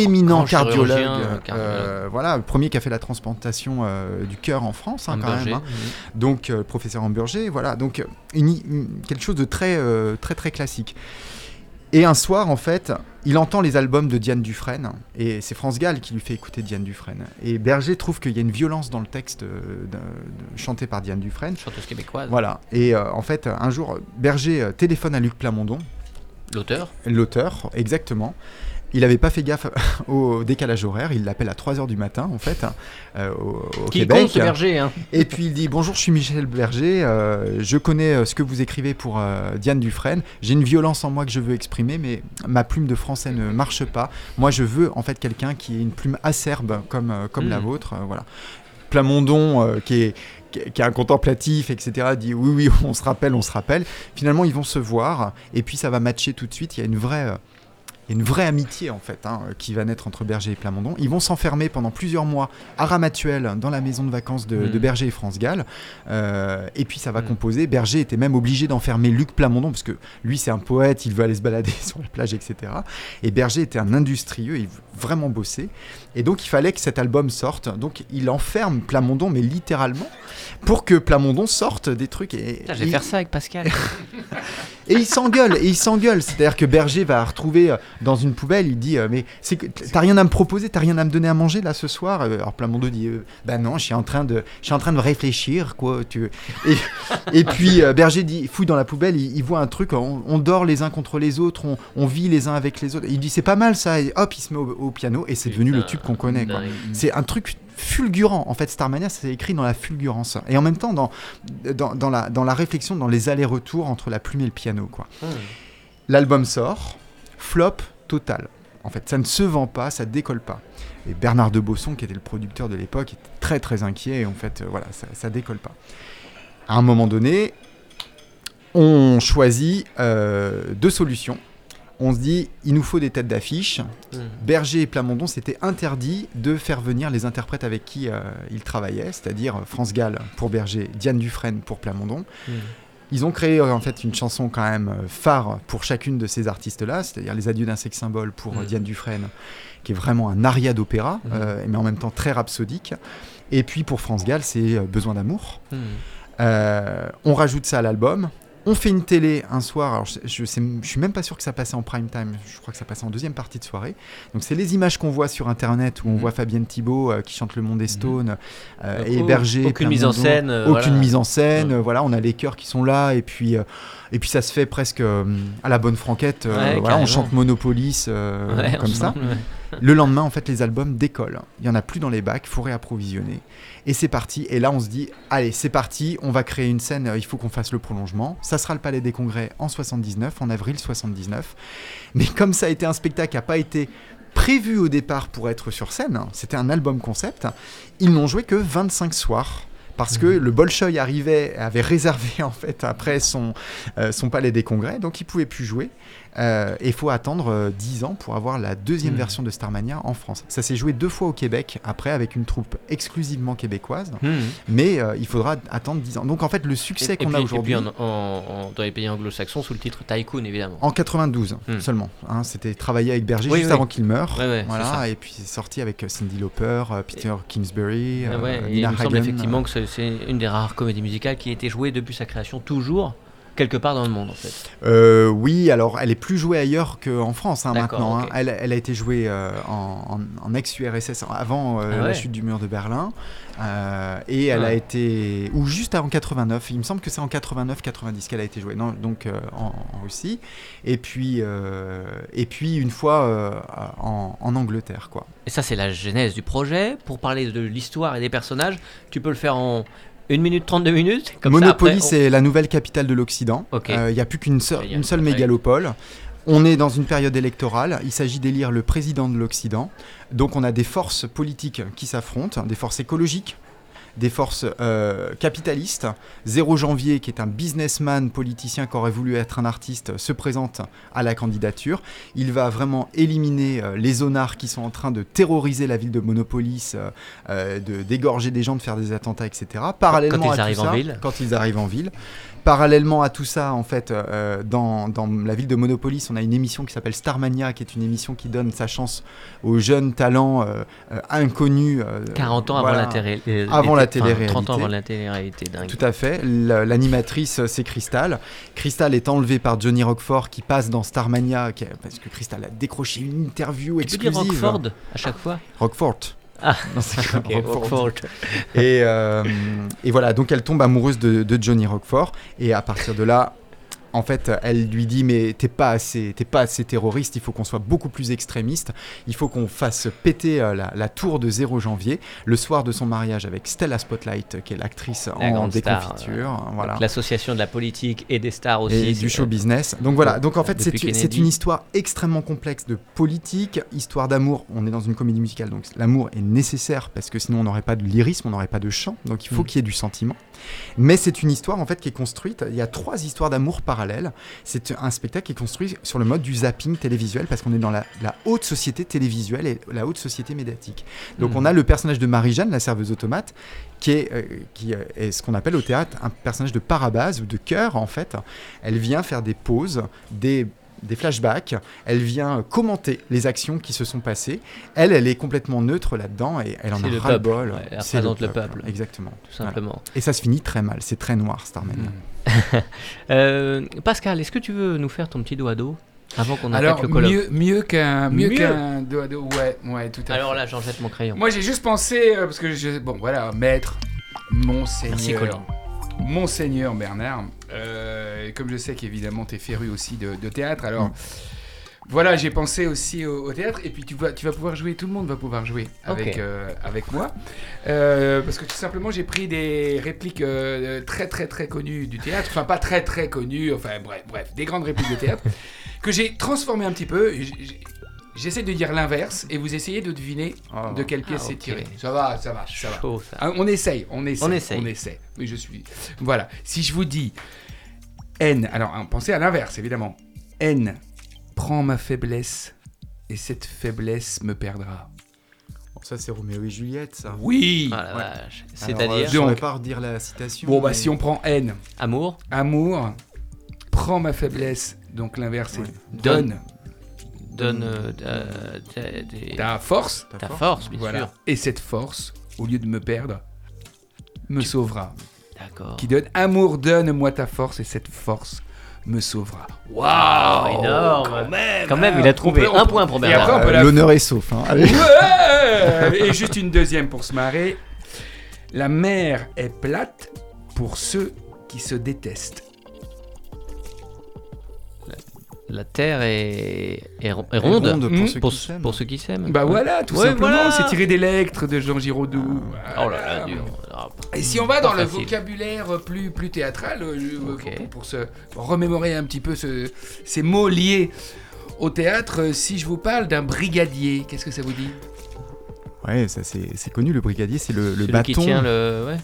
[0.04, 2.12] éminent cardiologue, chirurgien, euh, cardiologue.
[2.12, 5.36] voilà, le premier qui a fait la transplantation euh, du cœur en France, hein, quand
[5.46, 5.54] même.
[5.56, 5.64] hein.
[6.16, 10.36] Donc, euh, professeur Hamburger, voilà, donc euh, une- une- quelque chose de très, euh, très,
[10.36, 10.96] très classique.
[11.94, 12.92] Et un soir, en fait,
[13.24, 16.62] il entend les albums de Diane Dufresne, et c'est France Gall qui lui fait écouter
[16.62, 17.24] Diane Dufresne.
[17.42, 19.86] Et Berger trouve qu'il y a une violence dans le texte euh,
[20.58, 21.56] chanté par Diane Dufresne.
[21.56, 22.30] Chanteuse québécoise.
[22.30, 22.60] Voilà.
[22.74, 25.78] Et euh, en fait, un jour, Berger euh, téléphone à Luc Plamondon,
[26.54, 26.90] L'auteur.
[27.06, 28.34] l'auteur, exactement.
[28.94, 29.68] Il n'avait pas fait gaffe
[30.08, 32.74] au décalage horaire, il l'appelle à 3h du matin, en fait, hein,
[33.18, 34.18] euh, au, au Qui Québec.
[34.28, 34.92] compte berger, hein.
[35.12, 38.44] Et puis il dit Bonjour, je suis Michel Berger, euh, je connais euh, ce que
[38.44, 40.22] vous écrivez pour euh, Diane Dufresne.
[40.42, 43.52] J'ai une violence en moi que je veux exprimer, mais ma plume de français ne
[43.52, 44.10] marche pas.
[44.38, 47.64] Moi, je veux en fait quelqu'un qui ait une plume acerbe comme, comme la Mm.
[47.64, 47.94] vôtre.
[48.08, 48.24] voilà.
[48.90, 50.16] Plamondon, qui est
[50.52, 53.84] qui est un contemplatif, etc., dit oui, oui, on se rappelle, on se rappelle.
[54.16, 56.78] Finalement, ils vont se voir, et puis ça va matcher tout de suite.
[56.78, 57.34] Il y a une vraie,
[58.10, 60.56] il y a une vraie amitié, en fait, hein, qui va naître entre Berger et
[60.56, 60.96] Plamondon.
[60.98, 64.72] Ils vont s'enfermer pendant plusieurs mois à Ramatuelle, dans la maison de vacances de, Mm.
[64.72, 65.66] de Berger et France Gall.
[66.10, 67.26] Euh, et puis ça va Mm.
[67.26, 67.68] composer.
[67.68, 71.24] Berger était même obligé d'enfermer Luc Plamondon, parce que lui, c'est un poète, il veut
[71.24, 72.56] aller se balader sur la plage, etc.
[73.24, 75.70] Et Berger était un industrieux, il veut vraiment bosser.
[76.16, 77.70] Et donc il fallait que cet album sorte.
[77.78, 80.10] Donc il enferme Plamondon, mais littéralement,
[80.66, 82.34] pour que Plamondon sorte des trucs.
[82.34, 83.68] Et, Putain, je vais et- faire ça avec Pascal.
[84.90, 86.22] et il s'engueule, et il s'engueule.
[86.24, 89.66] C'est-à-dire que Berger va retrouver euh, dans une poubelle, il dit euh, Mais c'est que
[89.68, 92.22] t'as rien à me proposer, t'as rien à me donner à manger là ce soir
[92.22, 93.10] Euh, Alors Plamondon dit
[93.46, 96.02] Bah non, je suis en train de, je suis en train de réfléchir, quoi.
[96.08, 96.30] Tu...
[96.68, 96.78] Et,
[97.34, 100.40] et puis Berger dit Fouille dans la poubelle, il, il voit un truc, on, on
[100.40, 103.06] dort les uns contre les autres, on, on vit les uns avec les autres.
[103.10, 105.36] Il dit C'est pas mal ça, et hop, il se met au, au piano, et
[105.36, 106.62] c'est devenu le tube qu'on connaît, quoi.
[106.94, 108.46] C'est un truc fulgurant.
[108.48, 110.38] En fait, Starmania, c'est écrit dans la fulgurance.
[110.48, 111.12] Et en même temps, dans,
[111.64, 114.88] dans, dans la, dans la réflexion, dans les allers-retours entre la plume et le piano,
[114.92, 115.08] quoi.
[115.22, 115.30] Mhm.
[116.10, 116.98] L'album sort,
[117.38, 117.78] flop
[118.08, 118.48] total.
[118.84, 120.62] En fait, ça ne se vend pas, ça décolle pas.
[121.10, 124.22] Et Bernard de Bosson, qui était le producteur de l'époque, était très très inquiet.
[124.22, 125.74] Et en fait, euh, voilà, ça, ça décolle pas.
[126.68, 127.54] À un moment donné,
[128.74, 131.38] on choisit euh, deux solutions.
[132.00, 133.82] On se dit, il nous faut des têtes d'affiche.
[134.14, 134.20] Mhm.
[134.46, 138.20] Berger et Plamondon, c'était interdit de faire venir les interprètes avec qui euh,
[138.52, 142.24] ils travaillaient, c'est-à-dire France Gall pour Berger, Diane Dufresne pour Plamondon.
[142.48, 142.54] Mhm.
[143.12, 146.28] Ils ont créé euh, en fait une chanson quand même euh, phare pour chacune de
[146.28, 148.66] ces artistes-là, c'est-à-dire Les Adieux d'un sexe symbole pour Mhm.
[148.66, 149.30] Diane Dufresne,
[149.84, 152.94] qui est vraiment un aria d'opéra, euh, mais en même temps très rhapsodique.
[153.52, 155.62] Et puis pour France Gall, c'est Besoin d'amour.
[156.40, 158.30] On rajoute ça à l'album,
[158.70, 161.38] On fait une télé un soir, alors je, je, sais- je suis même pas sûr
[161.38, 163.64] que ça passait en prime time, je crois que ça passait en deuxième partie de
[163.64, 163.96] soirée.
[164.34, 166.18] Donc c'est les images qu'on voit sur internet où on Mhm.
[166.20, 168.36] voit Fabienne Thibault euh, qui chante Le Monde des Stones,
[168.84, 169.64] euh, et hébergé.
[169.66, 171.00] aucune de mise en scène, euh, aucune voilà.
[171.00, 173.64] mise en scène, euh, voilà, on a les chœurs qui sont là, et puis, euh,
[174.12, 175.24] et puis ça se fait presque euh,
[175.64, 179.14] à la bonne franquette, euh, Ouais, voilà, on chante Monopolis euh, Ouais, comme ça.
[179.16, 179.38] ouais.
[179.82, 181.42] Le lendemain, en fait, les albums décollent.
[181.60, 183.42] Il y en a plus dans les bacs, il faut réapprovisionner.
[183.86, 184.48] Et c'est parti.
[184.50, 187.36] Et là, on se dit, allez, c'est parti, on va créer une scène, il faut
[187.36, 188.38] qu'on fasse le prolongement.
[188.42, 191.56] Ça sera le Palais des Congrès en 79, en avril 79.
[192.16, 193.90] Mais comme ça a été un spectacle qui n'a pas été
[194.34, 197.48] prévu au départ pour être sur scène, hein, c'était un album concept,
[198.00, 199.64] ils n'ont joué que 25 soirs.
[199.98, 203.54] Parce que le Bolchoï arrivait, avait réservé en fait après son,
[203.98, 205.90] euh, son palais des congrès, donc il pouvait plus jouer.
[206.40, 209.18] Euh, et il faut attendre euh, 10 ans pour avoir la deuxième Mhm.
[209.18, 210.44] version de Starmania en France.
[210.48, 214.32] Ça s'est joué deux fois au Québec, après avec une troupe exclusivement québécoise, Mhm.
[214.70, 216.26] mais euh, il faudra attendre 10 ans.
[216.26, 217.74] Donc en fait, le succès qu'on a aujourd'hui.
[217.74, 220.78] Et puis en- dans les pays anglo-saxons sous le titre Tycoon évidemment.
[220.82, 221.80] En 92 Hmm.
[221.80, 222.10] seulement.
[222.28, 223.74] hein, C'était travaillé avec Berger Oui, juste oui.
[223.74, 224.36] avant qu'il meure.
[224.38, 228.34] Ouais, ouais, voilà, et puis c'est sorti avec euh, Cindy Lauper, euh, Peter Kingsbury, Ah
[228.34, 231.38] euh, ouais, et il Nina me semble effectivement que c'est une des rares comédies musicales
[231.38, 233.16] qui a été jouée depuis sa création toujours
[233.58, 234.70] quelque part dans le monde en fait.
[234.86, 238.20] Euh, oui, alors elle est plus jouée ailleurs qu'en France hein, maintenant.
[238.20, 238.30] hein.
[238.34, 242.08] Elle, elle a été jouée euh, en, en- en ex-URSS avant euh, Ah ouais.
[242.08, 243.12] la chute du mur de Berlin.
[244.28, 244.78] Et elle a Ouais.
[244.78, 245.50] été.
[245.54, 246.70] Ou juste en 89.
[246.72, 248.76] Il me semble que c'est en 89-90 qu'elle a été jouée.
[248.76, 250.40] Non, donc en, en Russie.
[250.86, 251.42] Et puis,
[252.34, 253.64] et puis une fois
[254.00, 255.26] en, en Angleterre, quoi.
[255.48, 256.98] Et ça c'est la genèse du projet.
[257.06, 258.76] Pour parler de l'histoire et des personnages,
[259.10, 259.86] tu peux le faire en
[260.30, 261.34] 1 minute 32 minutes.
[261.42, 263.66] Comme Monopoly, on- c'est la nouvelle capitale de l'Occident.
[263.98, 265.94] Euh, Il n'y a plus qu'une seule, une mégalopole.
[266.50, 268.00] On est dans une période électorale.
[268.04, 269.90] Il s'agit d'élire le président de l'Occident.
[270.32, 273.58] Donc on a des forces politiques qui s'affrontent, des forces écologiques,
[274.18, 276.08] des forces euh, capitalistes.
[276.46, 280.82] Zéro Janvier, qui est un businessman politicien qui aurait voulu être un artiste, se présente
[281.14, 282.02] à la candidature.
[282.36, 286.12] Il va vraiment éliminer euh, les zonards qui sont en train de terroriser la ville
[286.12, 286.96] de Monopolis,
[287.50, 289.84] euh, de d'égorger des gens, de faire des attentats, etc.
[290.00, 291.20] Parallèlement ils à tout arrivent en ça, ville.
[291.22, 292.12] Quand ils arrivent en ville.
[292.72, 296.42] Parallèlement à tout ça, en fait, euh, dans, dans la ville de Monopolis, on a
[296.42, 299.24] une émission qui s'appelle Starmania, qui est une émission qui donne sa chance
[299.64, 302.04] aux jeunes talents euh, euh, inconnus.
[302.06, 304.58] euh, 40 ans avant la télé- euh, Avant la enfin, 30 télé-réalité.
[304.70, 305.88] ans avant la télé-réalité, dingue.
[305.88, 306.42] Tout à fait.
[306.44, 308.38] La- L'animatrice, euh, c'est Crystal.
[308.76, 312.62] Crystal est enlevée par Johnny Rockford qui passe dans Starmania, qui a- parce que Crystal
[312.66, 314.62] a décroché une interview Tu peux dire exclusive.
[314.66, 315.58] Rockford à chaque fois?
[315.80, 316.20] Rockford.
[316.62, 318.00] Ah, Non, c'est ok, Rockford.
[318.00, 318.30] Rockford.
[318.76, 319.44] Et, euh,
[320.04, 322.32] et voilà, donc elle tombe amoureuse de, de Johnny Rockford.
[322.60, 323.54] Et à partir de là,
[324.14, 327.36] en fait, elle lui dit mais t'es pas assez, t'es pas assez terroriste.
[327.36, 328.92] Il faut qu'on soit beaucoup plus extrémiste.
[329.28, 332.92] Il faut qu'on fasse péter euh, la, la tour de 0 janvier le soir de
[332.92, 336.72] son mariage avec Stella Spotlight, euh, qui est l'actrice La en star, déconfiture.
[336.74, 336.94] voilà.
[336.94, 338.96] Donc, L'association de la politique et des stars aussi.
[338.96, 339.96] et du show business.
[340.02, 344.66] Donc voilà, donc en fait c'est une histoire extrêmement complexe de politique, histoire d'amour.
[344.74, 347.82] On est dans une comédie musicale, donc l'amour est nécessaire parce que sinon on n'aurait
[347.82, 349.16] pas de lyrisme, on n'aurait pas de chant.
[349.26, 349.66] Donc il faut Mm.
[349.66, 350.36] qu'il y ait du sentiment.
[350.98, 352.64] Mais c'est une histoire en fait qui est construite.
[352.70, 353.98] Il y a trois histoires d'amour parallèles.
[354.64, 357.80] C'est un spectacle qui est construit sur le mode du zapping télévisuel parce qu'on est
[357.80, 361.06] dans la, la haute société télévisuelle et la haute société médiatique.
[361.40, 361.58] Donc Mm.
[361.58, 363.54] on a le personnage de Marie-Jeanne, la serveuse automate,
[364.00, 364.44] qui est, euh,
[364.74, 367.96] qui euh, est ce qu'on appelle au théâtre un personnage de parabase ou de cœur
[367.96, 368.36] en fait.
[368.82, 370.68] Elle vient faire des pauses, des
[371.04, 371.76] des flashbacks,
[372.06, 374.60] elle vient commenter les actions qui se sont passées.
[374.96, 377.72] Elle, elle est complètement neutre là-dedans et elle en a le ras le peuple, bol.
[377.72, 378.84] ouais, elle C'est représente le peuple.
[378.88, 379.32] Exactement.
[379.50, 380.02] Tout simplement.
[380.16, 381.96] Et ça se finit très mal, c'est très noir Starman.
[381.98, 382.78] Mm.
[383.30, 385.98] Euh, Pascal, est-ce que tu veux nous faire ton petit doigt d'eau
[386.38, 388.56] avant qu'on Alors, attaque le colloque mieux, mieux qu'un mieux Mieux.
[388.58, 389.48] qu'un doigt d'eau.
[389.58, 390.58] Ouais, ouais, tout à Alors fait.
[390.58, 391.36] là, j'en jette mon crayon.
[391.36, 393.98] Moi, j'ai juste pensé, euh, parce que je, bon, voilà, maître,
[394.52, 395.64] Merci, monseigneur, Colin.
[396.20, 397.46] Monseigneur Bernard.
[397.72, 401.10] Euh, comme je sais qu'évidemment, t'es féru aussi de, de théâtre, alors.
[401.10, 401.14] Mm.
[402.10, 404.96] Voilà, j'ai pensé aussi au, au théâtre et puis tu vas, tu vas pouvoir jouer,
[404.96, 407.34] tout le monde va pouvoir jouer avec, euh, avec moi.
[407.86, 412.18] Euh, parce que tout simplement, j'ai pris des répliques euh, très très très connues du
[412.18, 415.44] théâtre, enfin pas très très connues, enfin bref, bref, des grandes répliques de théâtre,
[416.02, 417.34] que j'ai transformées un petit peu.
[417.34, 417.82] J-
[418.38, 420.94] J'essaie de dire l'inverse et vous essayez de deviner Oh.
[420.94, 421.84] de quelle pièce Ah, c'est tiré.
[421.98, 422.96] Ça va, ça va, ça va.
[423.02, 423.38] Chaud, ça.
[423.40, 424.80] Ah, on essaye, on essaye, On essaye.
[424.82, 425.18] on essaye.
[425.38, 425.84] Oui, je suis.
[426.20, 426.48] Voilà.
[426.64, 427.34] Si je vous dis
[428.40, 430.16] N, alors hein, pensez à l'inverse évidemment.
[430.60, 430.96] N
[431.56, 432.76] prend ma faiblesse
[433.30, 435.10] et cette faiblesse me perdra.
[435.96, 437.36] Bon, ça c'est Roméo et Juliette ça.
[437.40, 437.90] Oui.
[437.92, 438.24] Ah Ouais.
[438.76, 440.68] C'est-à-dire je Donc- pas redire la citation.
[440.68, 443.14] Bon bah mais- si on prend N, amour, amour
[443.92, 445.86] prend ma faiblesse, donc l'inverse Ouais.
[445.86, 446.60] est donne donne
[447.66, 448.12] euh,
[448.98, 451.20] euh, des- ta force, ta force, bien voilà.
[451.20, 451.30] sûr.
[451.48, 453.40] Et cette force, au lieu de me perdre,
[454.50, 455.14] me sauvera.
[455.60, 455.96] D'accord.
[455.98, 458.62] qui donne Amour, donne-moi ta force et cette force
[459.08, 459.66] me sauvera.
[459.90, 461.30] Waouh énorme.
[461.30, 463.22] Quand même, Quand même, il a trouvé On peut- on un peut- point pour et
[463.22, 463.42] Bernard.
[463.48, 464.54] après, on peut Euh, la- L'honneur est sauf.
[464.54, 464.64] hein.
[464.68, 464.84] Allez.
[464.86, 467.76] Ouais Et juste une deuxième pour se marrer.
[468.74, 470.30] La mer est plate
[470.76, 471.34] pour ceux
[471.68, 472.64] qui se détestent.
[475.70, 478.28] La Terre est, est, ronde, ronde pour Mmh.
[478.28, 478.82] ceux pour, qui s'aiment.
[478.82, 479.52] pour ceux qui s'aiment.
[479.52, 480.48] Bah voilà, tout Ouais, simplement.
[480.48, 480.72] voilà.
[480.72, 482.62] C'est tiré des Lectres de Jean Giraudoux.
[482.98, 483.66] Oh là là, dur.
[484.34, 485.26] Et si on va dans le facile.
[485.26, 489.92] vocabulaire plus, plus théâtral, euh, je- pour, pour se remémorer un petit peu ce-
[490.24, 491.10] ces mots liés
[491.80, 494.90] au théâtre, euh, si je vous parle d'un brigadier, qu'est-ce que ça vous dit?
[496.08, 497.12] Ouais, ça c'est connu.
[497.12, 499.06] Le brigadier, c'est le, le Celui bâton qui tient le.
[499.08, 499.18] Ouais.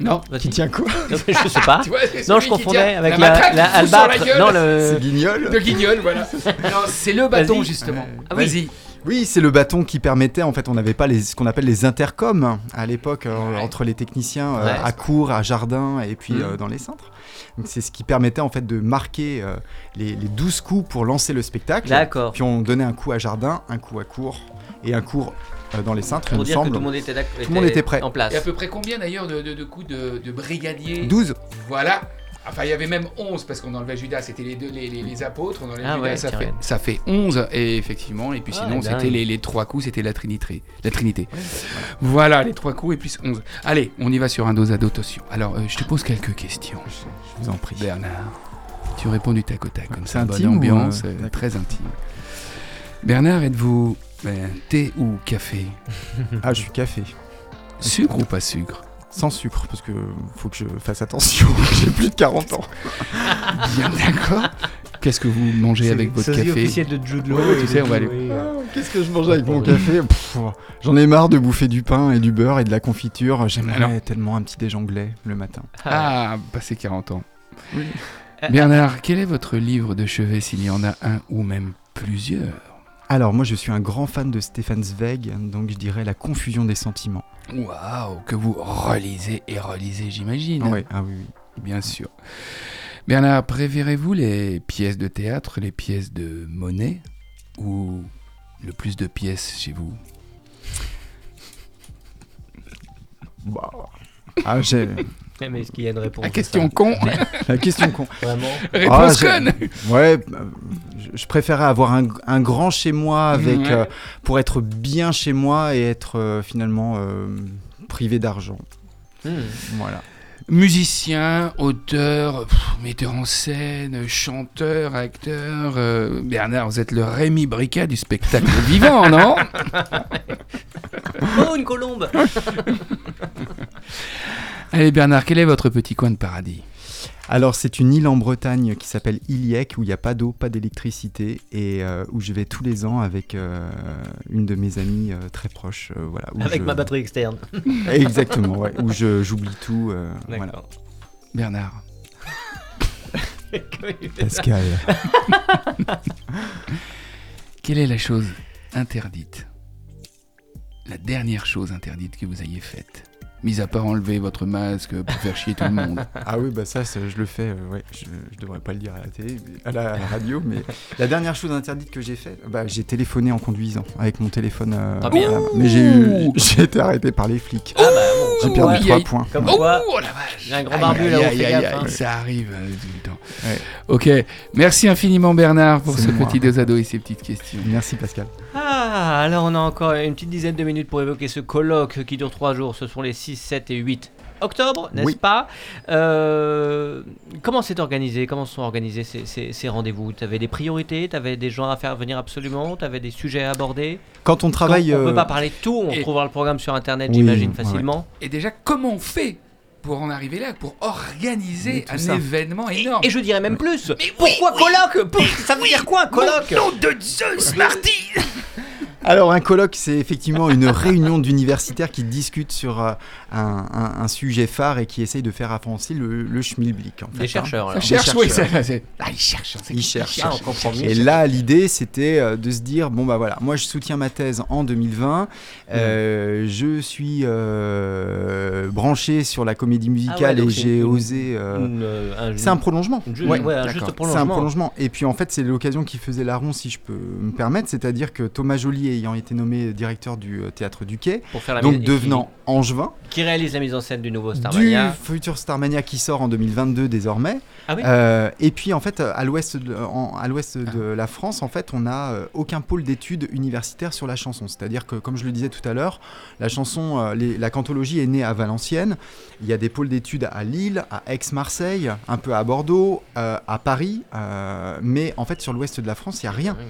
[0.00, 1.80] Non qui tient quoi je sais pas.
[1.84, 3.78] Tu vois, c'est Non, celui je qui confondais tient avec la la, matraque la qui
[3.80, 4.24] fout sur la albâtre.
[4.24, 4.90] gueule Non, le.
[4.94, 5.50] C'est guignol.
[5.50, 6.20] de Guignol, voilà.
[6.44, 7.64] non, c'est le bâton Vas-y.
[7.66, 8.06] justement.
[8.30, 8.46] Ah oui.
[8.46, 8.68] Vas-y.
[9.06, 11.64] Oui, c'est le bâton qui permettait, en fait, on n'avait pas les, ce qu'on appelle
[11.64, 13.60] les intercoms à l'époque, euh, Ouais.
[13.62, 14.78] entre les techniciens euh, Ouais.
[14.84, 16.42] à court, à jardin et puis Mhm.
[16.42, 17.10] euh, dans les cintres.
[17.56, 19.56] Donc c'est ce qui permettait en fait de marquer euh,
[19.96, 21.88] les, les 12 coups pour lancer le spectacle.
[21.88, 22.32] D'accord.
[22.32, 24.38] Puis on donnait un coup à jardin, un coup à court
[24.84, 25.30] et un coup euh,
[25.84, 26.72] dans les cintres, il Pour me dire que semble.
[26.72, 28.02] tout le monde était, d'accord- Tout le monde était prêt.
[28.02, 28.32] En place.
[28.32, 31.34] Et à peu près combien d'ailleurs de, de- de coups de, de brigadier 12
[31.68, 32.02] Voilà.
[32.48, 35.02] Enfin, il y avait même 11 parce qu'on enlevait Judas, c'était les, deux, les, les,
[35.02, 38.40] les apôtres, on enlevait Ah Judas, ouais, ça, fait, ça fait 11, et effectivement, et
[38.40, 40.62] puis Ah, sinon, c'était les, les trois coups, c'était la Trinité.
[40.82, 41.28] La Trinité.
[42.00, 43.42] Voilà, les trois coups et plus 11.
[43.62, 45.22] Allez, on y va sur un dos à dos attention.
[45.30, 46.80] Alors, euh, je te pose quelques questions.
[46.88, 47.76] Je vous en prie.
[47.78, 48.10] Bernard,
[48.96, 51.28] tu réponds du tac au tac, comme C'est ça, bonne intime ou, ambiance, euh, euh,
[51.28, 51.86] très intime.
[53.02, 53.96] Bernard, êtes-vous
[54.26, 55.66] euh, thé ou café
[56.42, 57.02] Ah, je suis café.
[57.80, 59.92] Sucre ou pas sucre Sans sucre, parce que
[60.36, 61.48] faut que je fasse attention.
[61.74, 62.64] J'ai plus de 40 ans.
[63.76, 64.50] Bien d'accord.
[65.00, 68.30] Qu'est-ce que vous mangez avec votre café de Jude Ouais, tu sais, on va aller-
[68.30, 70.36] Ah, Qu'est-ce que je mange avec mon café Pff,
[70.82, 73.48] J'en ai marre de bouffer du pain et du beurre et de la confiture.
[73.48, 75.62] J'aimerais Alors tellement un petit déj anglais le matin.
[75.86, 77.22] Ah, passé 40 ans.
[77.74, 77.84] Oui.
[78.50, 82.69] Bernard, quel est votre livre de chevet s'il y en a un ou même plusieurs?
[83.12, 86.64] Alors, moi, je suis un grand fan de Stefan Zweig, donc je dirais La confusion
[86.64, 87.24] des sentiments.
[87.52, 90.62] Waouh, que vous relisez et relisez, j'imagine.
[90.90, 91.26] Ah oui, oui.
[91.60, 92.08] Bien sûr.
[93.08, 97.02] Bernard, préférez-vous les pièces de théâtre, les pièces de monnaie
[97.58, 98.04] ou
[98.64, 99.92] le plus de pièces chez vous?
[103.46, 103.70] Bah,
[104.44, 104.88] Ah, j'ai
[105.48, 106.94] Mais est-ce qu'il y a une réponse La question con
[107.48, 108.06] la question con.
[108.22, 109.52] Vraiment Réponse j'ai- conne
[109.88, 110.18] Ouais,
[111.14, 113.70] je, préférais avoir un, un grand chez moi avec Ouais.
[113.72, 113.84] euh,
[114.22, 117.26] pour être bien chez moi et être euh, finalement euh,
[117.88, 118.58] privé d'argent.
[119.24, 119.30] Hmm.
[119.78, 120.02] Voilà.
[120.48, 125.74] Musicien, auteur, pff, metteur en scène, chanteur, acteur.
[125.76, 129.36] euh, Bernard, vous êtes le Rémi Bricat du spectacle vivant, non?
[131.38, 132.08] Oh, une colombe
[134.72, 136.62] Allez Bernard, quel est votre petit coin de paradis?
[137.32, 140.32] Alors c'est une île en Bretagne qui s'appelle Iliec où il n'y a pas d'eau,
[140.32, 143.70] pas d'électricité et euh, où je vais tous les ans avec euh,
[144.30, 145.92] une de mes amies euh, très proches.
[145.96, 147.36] voilà, Avec je- ma batterie externe.
[147.88, 149.92] Exactement, ouais, où je- j'oublie tout.
[150.26, 150.64] voilà.
[151.32, 151.84] Bernard,
[154.18, 154.64] Pascal.
[157.62, 158.26] quelle est la chose
[158.74, 159.46] interdite?
[160.86, 163.04] La dernière chose interdite que vous ayez faite?
[163.42, 166.00] Mis à part enlever votre masque pour faire chier tout le monde.
[166.26, 167.48] Ah oui, bah ça, ça, je le fais.
[167.48, 169.98] euh, ouais, je, je devrais pas le dire à la télé, mais- à la, à
[169.98, 170.56] la radio, mais
[170.98, 174.74] la dernière chose interdite que j'ai faite, bah, j'ai téléphoné en conduisant avec mon téléphone.
[174.78, 175.40] euh, Ah bien.
[175.54, 177.74] mais j'ai eu, j'ai été arrêté par les flics.
[177.78, 178.26] Ah bah bon.
[178.42, 179.04] J'ai perdu quoi- trois aïe.
[179.04, 179.26] points.
[179.32, 181.86] Comme Oh, quoi, oh la vache J'ai un grand barbu là-haut, aïe, hein.
[181.88, 183.18] Ça arrive euh, tout le temps.
[183.44, 183.58] Ouais.
[183.88, 186.26] Ok, merci infiniment Bernard pour ce moi.
[186.26, 187.58] petit dosado et ces petites questions.
[187.66, 188.26] Merci Pascal.
[188.54, 192.16] Ah, alors on a encore une petite dizaine de minutes pour évoquer ce colloque qui
[192.16, 192.74] dure 3 jours.
[192.74, 194.12] Ce sont les 6, 7 et 8
[194.42, 195.14] octobre, n'est-ce Oui.
[195.16, 195.48] pas?
[195.90, 197.02] Euh,
[197.42, 198.26] Comment c'est organisé?
[198.26, 200.12] Comment sont organisés ces, ces- ces rendez-vous?
[200.12, 201.08] Tu avais des priorités?
[201.08, 202.76] Tu avais des gens à faire venir absolument?
[202.76, 203.98] Tu avais des sujets à aborder?
[204.24, 206.30] Quand on travaille, On ne euh, peut pas parler de tout, on et- trouvera le
[206.30, 207.54] programme sur internet, Oui, j'imagine, ouais.
[207.64, 208.06] facilement.
[208.20, 209.36] Et déjà, comment on fait
[209.82, 212.14] pour en arriver là, pour organiser Mais un ça.
[212.14, 213.00] événement énorme?
[213.02, 213.90] et je dirais même plus.
[213.98, 215.10] oui, Pourquoi oui, colloque?
[215.10, 216.50] Pour- Ça veut dire quoi un colloque?
[216.50, 218.10] Nom de Zeus, Marty
[219.02, 222.92] Alors un colloque, c'est effectivement une réunion d'universitaires qui discutent sur euh,
[223.32, 227.02] un, un- un sujet phare et qui essayent de faire avancer le, le schmilblick.
[227.02, 227.26] En fait, Des hein.
[227.26, 227.80] chercheurs.
[227.82, 228.48] Cherche, oui, chercheurs.
[228.50, 229.56] ça, c'est- Ah, il cherche.
[229.58, 230.20] on sait Ils cherchent.
[230.22, 230.32] Ah.
[230.82, 234.10] Et là, l'idée, c'était euh, de se dire bon bah voilà, moi je soutiens ma
[234.10, 235.28] thèse en 2020,
[235.72, 241.38] euh, je suis euh, branché sur la comédie musicale donc et j'ai une- osé.
[242.36, 243.02] c'est un prolongement.
[243.14, 243.40] ju- Ouais.
[243.40, 244.26] ouais, juste C'est un prolongement.
[244.26, 244.72] prolongement.
[244.76, 247.68] Et puis en fait, c'est l'occasion qui faisait la ronde, si je peux me permettre.
[247.70, 251.54] C'est-à-dire que Thomas Joly ayant été nommé directeur du euh, théâtre du Quai, Pour faire
[251.54, 254.92] la donc devenant angevin, Qui, réalise la mise en scène du nouveau du Starmania.
[254.92, 257.38] futur Starmania qui sort en 2022 désormais.
[257.68, 261.06] Ah oui Euh, et puis en fait, à l'ouest de, en- à l'ouest de la
[261.06, 264.48] France, en fait, on n'a euh, aucun pôle d'études universitaires sur la chanson.
[264.48, 266.00] C'est-à-dire que, comme je le disais tout à l'heure,
[266.40, 268.96] la chanson, les- la cantologie est née à Valenciennes.
[269.42, 273.38] Il y a des pôles d'études à Lille, à Aix-Marseille, un peu à Bordeaux, euh,
[273.46, 276.56] à Paris, euh, mais en fait sur l'ouest de la France, il y a rien.
[276.58, 276.64] Oui.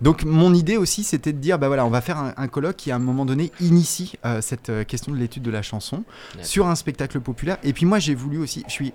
[0.00, 2.76] Donc mon idée aussi, c'était de dire, bah voilà, on va faire un, un colloque
[2.76, 6.04] qui à un moment donné initie euh, cette euh, question de l'étude de la chanson
[6.42, 7.58] sur un spectacle populaire.
[7.62, 8.92] Et puis moi, j'ai voulu aussi, je suis,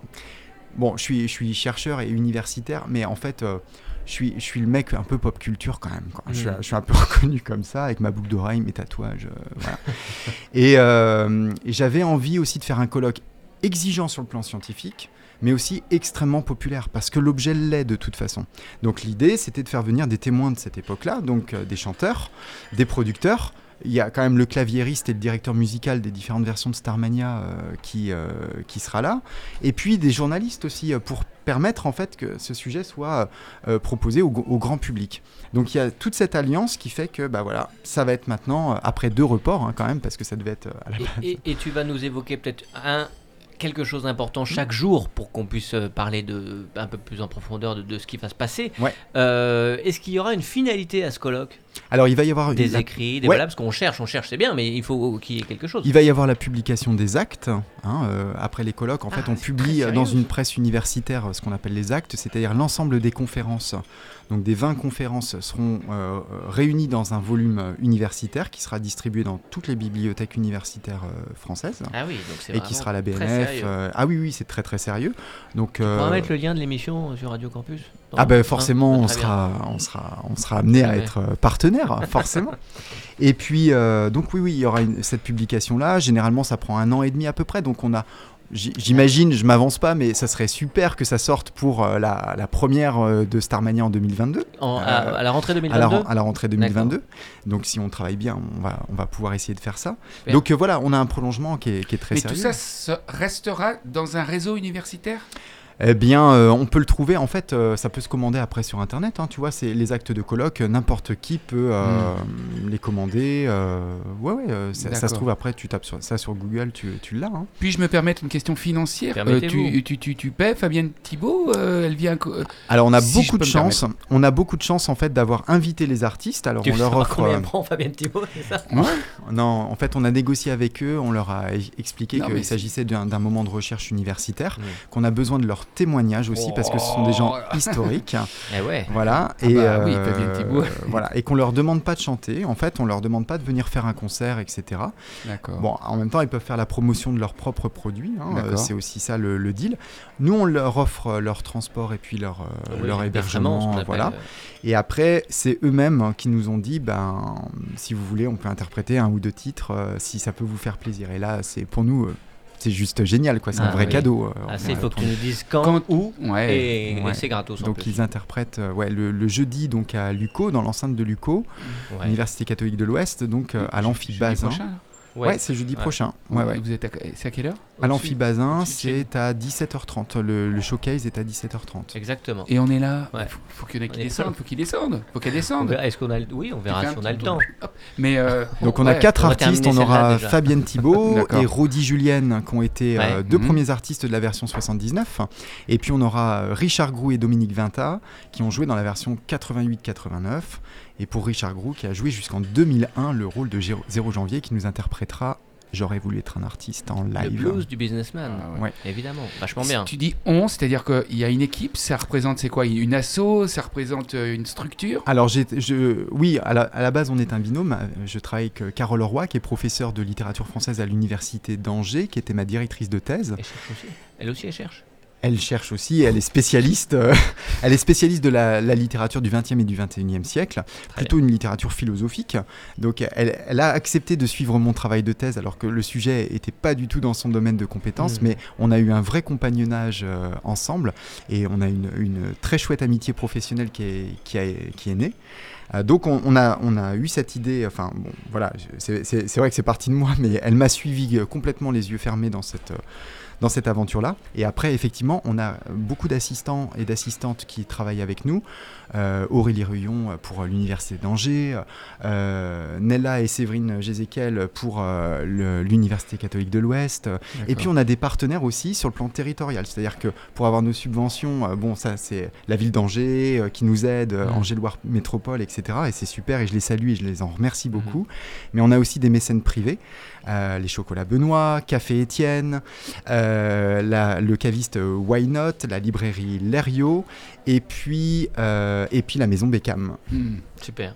[0.78, 3.44] bon, je suis, je suis chercheur et universitaire, mais en fait.
[3.44, 3.58] euh,
[4.04, 6.10] je suis, je suis le mec un peu pop culture quand même.
[6.12, 6.24] quoi.
[6.32, 6.56] Je, suis, Mm.
[6.60, 9.28] je suis un peu reconnu comme ça, avec ma boucle d'oreille, mes tatouages.
[9.28, 9.78] euh, voilà.
[10.56, 13.20] et euh, et j'avais envie aussi de faire un colloque
[13.62, 15.12] exigeant sur le plan scientifique,
[15.42, 18.46] mais aussi extrêmement populaire, parce que l'objet l'est de toute façon.
[18.84, 22.32] Donc l'idée, c'était de faire venir des témoins de cette époque-là, donc euh, des chanteurs,
[22.74, 23.54] des producteurs.
[23.84, 26.76] Il y a quand même le claviériste et le directeur musical des différentes versions de
[26.76, 28.28] Starmania euh, qui, euh,
[28.68, 29.22] qui sera là.
[29.64, 33.32] Et puis des journalistes aussi, euh, pour permettre en fait que ce sujet soit
[33.68, 35.24] euh, proposé au, au grand public.
[35.56, 38.28] Donc il y a toute cette alliance qui fait que bah voilà, ça va être
[38.28, 40.90] maintenant, euh, après deux reports hein, quand même, parce que ça devait être euh, à
[40.92, 43.08] la Et, et- et tu vas nous évoquer peut-être un
[43.62, 47.28] quelque chose d'important chaque jour pour qu'on puisse euh, parler de un peu plus en
[47.28, 48.72] profondeur de, de ce qui va se passer.
[48.80, 48.94] Ouais.
[49.16, 51.60] Euh, Est-ce qu'il y aura une finalité à ce colloque?
[51.90, 53.36] Alors il va y avoir Des la- écrits, des Ouais.
[53.36, 55.68] voilà, parce qu'on cherche, on cherche, c'est bien, mais il faut qu'il y ait quelque
[55.68, 55.84] chose.
[55.86, 57.50] Il va y avoir la publication des actes.
[57.84, 61.28] hein, euh, après les colloques, en Ah, fait, on c'est publie dans une presse universitaire
[61.28, 63.76] euh, ce qu'on appelle les actes, c'est-à-dire l'ensemble des conférences.
[64.30, 69.40] Donc des 20 conférences seront euh, réunies dans un volume universitaire qui sera distribué dans
[69.50, 71.82] toutes les bibliothèques universitaires euh, françaises.
[71.94, 73.62] Ah oui, donc c'est Et qui sera la BNF.
[73.64, 75.14] euh, ah oui, oui, c'est très très sérieux.
[75.56, 77.82] Donc, On va mettre le lien de l'émission sur Radio Campus.
[78.18, 80.98] Ah ben forcément, on sera, on sera, on sera amené à Ouais.
[81.00, 82.52] être euh, partenaire, forcément.
[83.20, 86.00] Et puis, euh, donc oui, oui, il y aura une- cette publication-là.
[86.00, 87.62] Généralement, ça prend un an et demi à peu près.
[87.62, 88.04] Donc on a,
[88.54, 92.48] j'imagine, je m'avance pas, mais ça serait super que ça sorte pour euh, la, la
[92.48, 94.44] première euh, de Starmania en 2022.
[94.60, 97.04] En- à, Euh, à la rentrée À la, 2022 ren- à la rentrée 2022.
[97.46, 99.96] Donc si on travaille bien, on va, on va pouvoir essayer de faire ça.
[100.32, 102.36] Donc euh, voilà, on a un prolongement qui est, qui est très Mais sérieux.
[102.36, 105.22] tout ça restera dans un réseau universitaire?
[105.84, 107.18] Eh bien, euh, on peut le trouver.
[107.18, 109.20] En fait, euh, ça peut se commander après sur Internet.
[109.20, 110.62] hein, tu vois, c'est les actes de colloque.
[110.62, 112.14] euh, N'importe qui peut euh,
[112.68, 113.46] les commander.
[113.48, 113.80] euh,
[114.22, 114.44] ouais, ouais.
[114.50, 115.54] euh, ça, ça se trouve après.
[115.54, 117.28] Tu tapes sur, ça sur Google, tu, tu l'as.
[117.34, 117.46] hein.
[117.60, 121.86] Puis-je me permettre une question financière Euh, tu, tu, tu, tu paies Fabienne Thibault euh,
[121.88, 122.18] Elle vient.
[122.70, 123.84] Alors, on a Si beaucoup de chance.
[124.12, 126.46] On a beaucoup de chance en fait d'avoir invité les artistes.
[126.46, 127.16] Alors, Tu on leur offre.
[127.16, 128.64] combien prend Fabienne Thibault, c'est ça?
[129.32, 131.00] Non, en fait, on a négocié avec eux.
[131.00, 134.66] On leur a e- expliqué qu'il s'agissait d'un moment de recherche universitaire, Oui.
[134.92, 137.56] qu'on a besoin de leur témoignage aussi parce que ce sont des gens Oh.
[137.58, 138.16] historiques.
[138.58, 138.86] Eh ouais.
[138.92, 139.30] Voilà.
[139.42, 141.16] Ah et bah oui, euh, voilà.
[141.16, 142.44] Et qu'on leur demande pas de chanter.
[142.46, 144.82] En fait, on leur demande pas de venir faire un concert, etc.
[145.26, 145.60] D'accord.
[145.60, 148.14] Bon, en même temps, ils peuvent faire la promotion de leurs propres produits.
[148.20, 149.78] hein, euh, c'est aussi ça le, le deal.
[150.20, 153.82] Nous, on leur offre euh, leur transport et puis leur, euh, Oui, leur hébergement.
[153.86, 154.12] Voilà.
[154.64, 157.36] Et après, c'est eux-mêmes hein, qui nous ont dit, ben,
[157.78, 160.78] si vous voulez, on peut interpréter un ou deux titres si ça peut vous faire
[160.78, 161.12] plaisir.
[161.12, 162.10] Et là, c'est pour nous,
[162.62, 163.52] c'est juste génial, quoi.
[163.54, 163.92] C'est Ah un vrai oui.
[163.92, 164.26] cadeau.
[164.26, 166.56] euh, Ah, il faut que tu nous dises quand, Quand- où, Ouais.
[166.58, 167.90] et, c'est gratos en Donc plus.
[167.92, 171.46] ils interprètent euh, ouais, le, le jeudi donc à Luco, dans l'enceinte de Luco,
[172.00, 172.06] Ouais.
[172.08, 174.50] Université catholique de l'Ouest, donc euh, à l'amphibazin.
[175.16, 175.82] Ouais, c'est jeudi Ouais.
[175.82, 176.14] prochain.
[176.30, 176.60] Ouais, ouais.
[176.64, 176.90] Vous êtes à...
[177.16, 180.20] C'est à quelle heure À l'amphibazin, c'est à 17h30.
[180.22, 181.96] Le, le showcase est à 17h30.
[181.96, 182.46] Exactement.
[182.48, 183.10] Et on est là.
[183.14, 183.26] Ouais.
[183.28, 184.36] Faut, faut qu'il y en ait qui descendent.
[184.36, 185.02] Faut qu'ils descendent.
[185.14, 185.70] Faut qu'elles On descendent.
[185.70, 186.28] verra- Est-ce qu'on a le...
[186.32, 187.40] Oui, on verra si on a le temps.
[187.98, 189.00] Mais euh, Donc on a ouais.
[189.00, 190.18] quatre on artistes, on aura.
[190.18, 193.46] Fabienne Thibault et Rodi Julienne qui ont été euh, deux Mhm.
[193.48, 195.22] premiers artistes de la version 79.
[195.68, 198.00] Et puis on aura euh, Richard Grou et Dominique Vinta
[198.32, 200.42] qui ont joué dans la version 88-89.
[201.02, 204.54] Et pour Richard Grou qui a joué jusqu'en 2001 le rôle de 0 janvier qui
[204.54, 205.40] nous interprétera
[205.74, 207.32] J'aurais voulu être un artiste en Le live.
[207.32, 208.30] blues du businessman.
[208.44, 208.60] Ah ouais.
[208.60, 208.74] Ouais.
[208.86, 209.86] Évidemment, vachement Si bien.
[209.86, 213.48] Tu dis on, c'est-à-dire qu'il y a une équipe, ça représente c'est quoi Une asso,
[213.48, 215.02] ça représente euh, une structure?
[215.06, 217.78] Alors, je, oui, à la, à la base, on est un binôme.
[218.06, 222.10] Je travaille avec euh, Carole Roy, qui est professeure de littérature française à l'université d'Angers,
[222.10, 223.34] qui était ma directrice de thèse.
[223.38, 223.88] Elle cherche aussi.
[224.20, 224.84] Elle aussi, elle cherche.
[225.24, 227.14] Elle cherche aussi, elle est spécialiste, euh,
[227.62, 230.64] elle est spécialiste de la, la littérature du XXe et du XXIe siècle,
[230.96, 232.38] plutôt une littérature philosophique.
[232.80, 236.28] Donc, elle, elle a accepté de suivre mon travail de thèse, alors que le sujet
[236.32, 238.24] n'était pas du tout dans son domaine de compétences, Mm.
[238.24, 240.94] mais on a eu un vrai compagnonnage euh, ensemble,
[241.30, 244.46] et on a une, une très chouette amitié professionnelle qui est, qui a-
[244.76, 245.14] qui est née.
[245.76, 249.50] Euh, donc on, on a, on a eu cette idée, enfin bon voilà, c'est vrai
[249.50, 252.74] que c'est parti de moi, mais elle m'a suivi complètement les yeux fermés dans cette,
[253.42, 254.16] dans cette aventure-là.
[254.36, 258.44] Et après, effectivement, on a beaucoup d'assistants et d'assistantes qui travaillent avec nous.
[258.94, 261.60] Euh, Aurélie Ruyon pour l'Université d'Angers,
[262.04, 267.10] euh, Nella et Séverine Jézéquel pour euh, l'Université catholique de l'Ouest.
[267.48, 270.62] Et puis on a des partenaires aussi sur le plan territorial, c'est-à-dire que pour avoir
[270.62, 274.28] nos subventions, euh, bon ça c'est la ville d'Angers euh, qui nous aide, euh.
[274.30, 275.80] Angers-Loire Métropole, etc.
[275.88, 277.74] Et c'est super et je les salue et je les en remercie Mhm.
[277.74, 278.08] beaucoup.
[278.54, 279.80] Mais on a aussi des mécènes privés,
[280.28, 282.62] euh, les chocolats Benoît, Café Étienne,
[283.10, 287.06] euh, le caviste euh, Why Not, la librairie Lerio,
[287.48, 289.98] et puis, et la maison Beckham.
[290.12, 290.38] Hmm.
[290.62, 290.96] Super.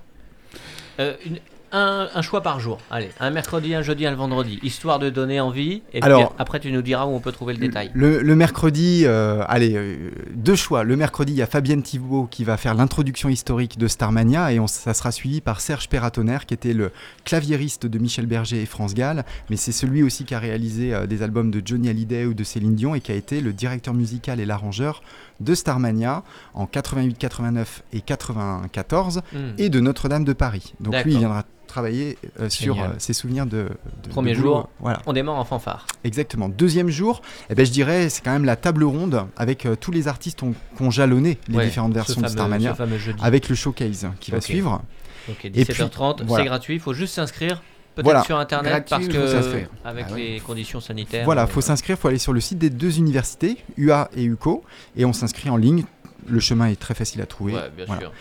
[1.76, 2.78] Un, un choix par jour.
[2.90, 5.82] Allez, un mercredi, un jeudi, un vendredi, histoire de donner envie.
[5.94, 7.92] Et Alors- puis après, tu nous diras où on peut trouver le détail.
[7.94, 10.84] Le, le mercredi, euh, allez, euh, deux choix.
[10.84, 14.60] Le mercredi, il y a Fabienne Thibault qui va faire l'introduction historique de Starmania et
[14.60, 16.92] on- ça sera suivi par Serge Perratonner qui était le
[17.26, 21.06] claviériste de Michel Berger et France Gall, mais c'est celui aussi qui a réalisé euh,
[21.08, 23.94] des albums de Johnny Hallyday ou de Céline Dion et qui a été le directeur
[23.94, 25.02] musical et l'arrangeur
[25.40, 26.24] de Starmania
[26.54, 29.38] en 88, 89 et 94 Hmm.
[29.58, 30.74] et de Notre-Dame de Paris.
[30.80, 33.70] Donc lui, il viendra travailler euh, sur euh, ses souvenirs de,
[34.04, 34.70] de Premier de jour.
[34.80, 35.02] Voilà.
[35.08, 35.86] On démarre en fanfare.
[36.04, 36.48] Exactement.
[36.48, 39.92] Deuxième jour, eh ben, je dirais c'est quand même la table ronde avec euh, tous
[39.92, 43.20] les artistes qui ont jalonné les Ouais, différentes versions de fameux- Starmania fameux jeudi.
[43.22, 44.82] avec le showcase qui va suivre.
[45.30, 46.44] Ok, Et 17h30, puis, voilà.
[46.44, 47.62] c'est gratuit, il faut juste s'inscrire.
[47.96, 48.24] Peut-être Voilà.
[48.24, 50.20] sur internet Gratuit, parce que avec Ah ouais.
[50.20, 51.24] les conditions sanitaires.
[51.24, 54.64] Voilà, euh, faut s'inscrire, faut aller sur le site des deux universités, UA et UCO,
[54.98, 55.86] et on s'inscrit en ligne.
[56.28, 57.54] Le chemin est très facile à trouver.
[57.54, 58.02] Ouais, bien Voilà.
[58.02, 58.12] sûr.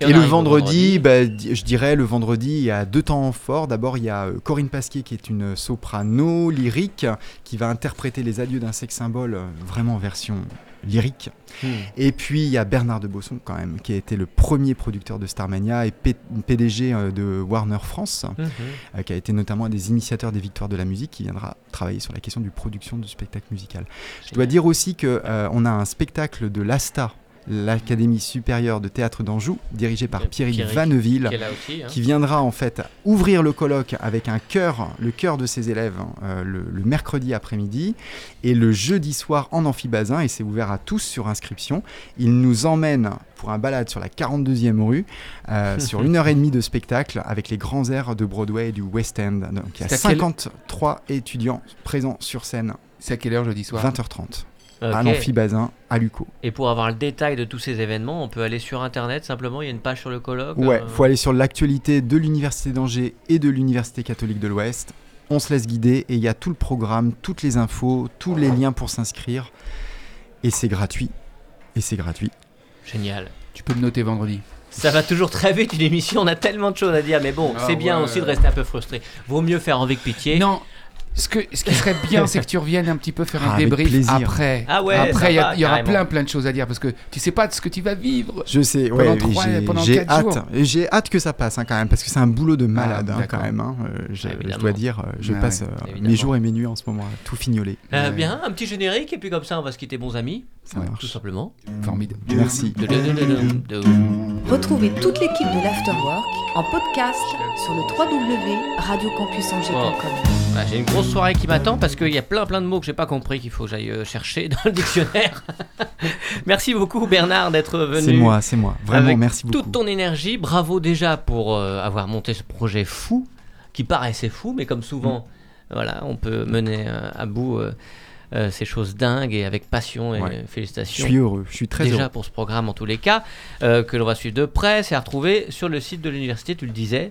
[0.00, 3.68] Et, le vendredi, bah, je dirais le vendredi, il y a deux temps forts.
[3.68, 7.06] D'abord, il y a euh, Corinne Pasquier qui est une soprano lyrique
[7.44, 10.36] qui va interpréter les adieux d'un sexe symbole euh, vraiment en version
[10.82, 11.28] lyrique.
[11.62, 11.66] Hmm.
[11.98, 14.74] Et puis il y a Bernard de Bosson quand même, qui a été le premier
[14.74, 18.46] producteur de Starmania et P- PDG euh, de Warner France, Mhm.
[18.96, 21.58] euh, qui a été notamment un des initiateurs des Victoires de la musique, qui viendra
[21.72, 23.84] travailler sur la question du production de spectacle musical.
[24.26, 27.12] Je dois dire aussi que euh, on a un spectacle de l'ASTA,
[27.48, 31.30] l'Académie supérieure de théâtre d'Anjou, dirigé par Pierrick Vanneville
[31.66, 31.86] Qui hein.
[31.88, 35.94] qui viendra en fait ouvrir le colloque avec un chœur, le chœur de ses élèves,
[36.22, 37.94] euh, le, le mercredi après-midi
[38.44, 41.82] et le jeudi soir en amphibazin et c'est ouvert à tous sur inscription.
[42.18, 45.06] Il nous emmène pour un balade sur la 42e rue,
[45.48, 48.72] euh, sur une heure et demie de spectacle avec les grands airs de Broadway et
[48.72, 49.40] du West End.
[49.52, 53.32] Donc il y a C'est à quelle- 53 étudiants présents sur scène, C'est à quelle
[53.34, 53.82] heure jeudi soir?
[53.84, 54.44] 20h30,
[54.80, 56.26] à l'amphibazin à Luco.
[56.42, 59.62] Et pour avoir le détail de tous ces événements, on peut aller sur internet simplement.
[59.62, 60.58] Il y a une page sur le colloque.
[60.58, 64.94] Ouais, euh, faut aller sur l'actualité de l'Université d'Angers et de l'Université catholique de l'Ouest.
[65.28, 68.34] On se laisse guider et il y a tout le programme, toutes les infos, tous
[68.34, 69.52] les liens pour s'inscrire.
[70.42, 71.10] Et c'est gratuit.
[71.76, 72.30] Et c'est gratuit.
[72.84, 73.28] Génial.
[73.54, 74.40] Tu peux me noter vendredi.
[74.70, 77.32] Ça va toujours très vite une émission, on a tellement de choses à dire, mais
[77.32, 78.04] bon, Ah c'est bien ouais.
[78.04, 79.02] aussi de rester un peu frustré.
[79.26, 80.38] Vaut mieux faire avec pitié.
[80.38, 80.60] Non,
[81.14, 83.50] ce, que, ce qui serait bien, c'est que tu reviennes un petit peu faire Ah,
[83.50, 84.64] un avec débrief après.
[84.68, 87.18] Ah ouais, après, il y, aura plein plein de choses à dire parce que tu
[87.20, 88.42] sais pas de ce que tu vas vivre.
[88.46, 90.44] Je sais, Pendant ouais, trois- j'ai- pendant j'ai quatre hâte.
[90.52, 93.10] J'ai hâte que ça passe hein, quand même, parce que c'est un boulot de malade
[93.12, 93.60] Ah, hein, quand même.
[93.60, 93.76] hein.
[93.84, 96.40] Euh, je, Ah, je dois dire, euh, je Ah, passe ouais, euh, mes jours et
[96.40, 97.76] mes nuits en ce moment à tout fignoler.
[97.92, 98.14] Euh, Ouais.
[98.16, 100.78] bien, un petit générique et puis comme ça on va se quitter bons amis, Ça
[100.78, 101.06] Ouais, tout marche.
[101.06, 101.52] simplement.
[101.82, 102.20] Formidable.
[102.34, 102.72] Merci.
[104.48, 107.20] Retrouvez toute l'équipe de l'Afterwork en podcast
[107.64, 110.10] sur le www.radiocampusangers.com.
[110.52, 112.80] Voilà, J'ai une grosse soirée qui m'attend parce qu'il y a plein plein de mots
[112.80, 115.44] que j'ai pas compris qu'il faut que j'aille euh, chercher dans le dictionnaire.
[116.46, 118.02] Merci beaucoup Bernard d'être venu.
[118.02, 118.74] C'est moi, c'est moi.
[118.84, 119.62] Vraiment, Avec merci beaucoup.
[119.62, 123.28] Toute ton énergie, bravo déjà pour euh, avoir monté ce projet fou,
[123.72, 125.26] qui paraissait fou, mais comme souvent,
[125.72, 127.72] voilà, on peut mener euh, à bout euh,
[128.32, 130.30] euh, ces choses dingues et avec passion et Ouais.
[130.36, 131.06] euh, Je félicitations.
[131.06, 132.08] suis heureux, je suis très déjà heureux.
[132.10, 133.24] pour ce programme en tous les cas,
[133.62, 136.54] euh, que l'on va suivre de près, c'est à retrouver sur le site de l'université,
[136.54, 137.10] tu le disais,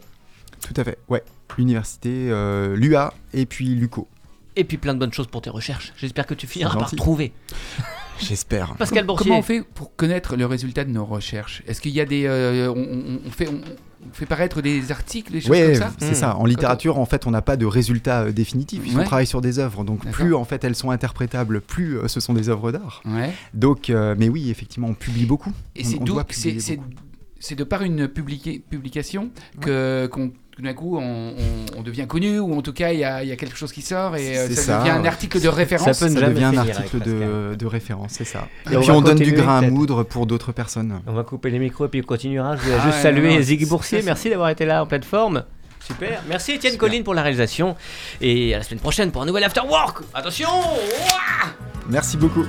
[0.65, 1.23] Tout à fait, ouais.
[1.57, 4.07] L'université, euh, l'UA et puis l'UCO.
[4.55, 5.91] et puis plein de bonnes choses pour tes recherches.
[5.97, 7.33] J'espère que tu finiras par trouver.
[8.19, 8.75] J'espère.
[8.75, 9.27] Pascal Boursier.
[9.29, 11.63] Comment on fait pour connaître le résultat de nos recherches?
[11.67, 12.25] Est-ce qu'il y a des.
[12.27, 13.61] euh, on, fait, on
[14.13, 16.35] fait paraître des articles, des choses comme ça c'est ça.
[16.37, 18.81] En littérature, en fait, on n'a pas de résultat euh, définitif.
[18.95, 19.03] Ouais.
[19.03, 19.83] travaille sur des œuvres.
[19.83, 23.01] Donc, plus en fait elles sont interprétables, plus euh, ce sont des œuvres d'art.
[23.05, 23.31] Ouais.
[23.53, 25.51] Donc, euh, mais oui, effectivement, on publie beaucoup.
[25.75, 26.03] Et On- c'est on
[27.55, 29.29] de par une publication
[29.61, 32.99] que qu'on tout d'un coup on, on- on devient connu ou en tout cas il
[32.99, 35.05] y a, il y a quelque chose qui sort et euh, ça, ça, devient un
[35.05, 35.97] article de référence.
[35.97, 38.49] Ça peut ne Ça devient un article de, de référence, c'est ça.
[38.69, 40.99] Et Et, on puis on donne du grain à moudre pour d'autres personnes.
[41.07, 42.57] On va couper les micros et puis on continuera.
[42.57, 44.01] Je voulais Ah juste ouais, saluer non, Ziggy Boursier.
[44.03, 45.45] Merci d'avoir été là en pleine forme.
[45.79, 46.21] Super.
[46.27, 46.75] Merci Étienne.
[46.75, 47.77] Colline pour la réalisation.
[48.19, 49.99] Et à la semaine prochaine pour un nouvel After Work.
[50.13, 51.51] Attention Ouah
[51.87, 52.43] Merci beaucoup.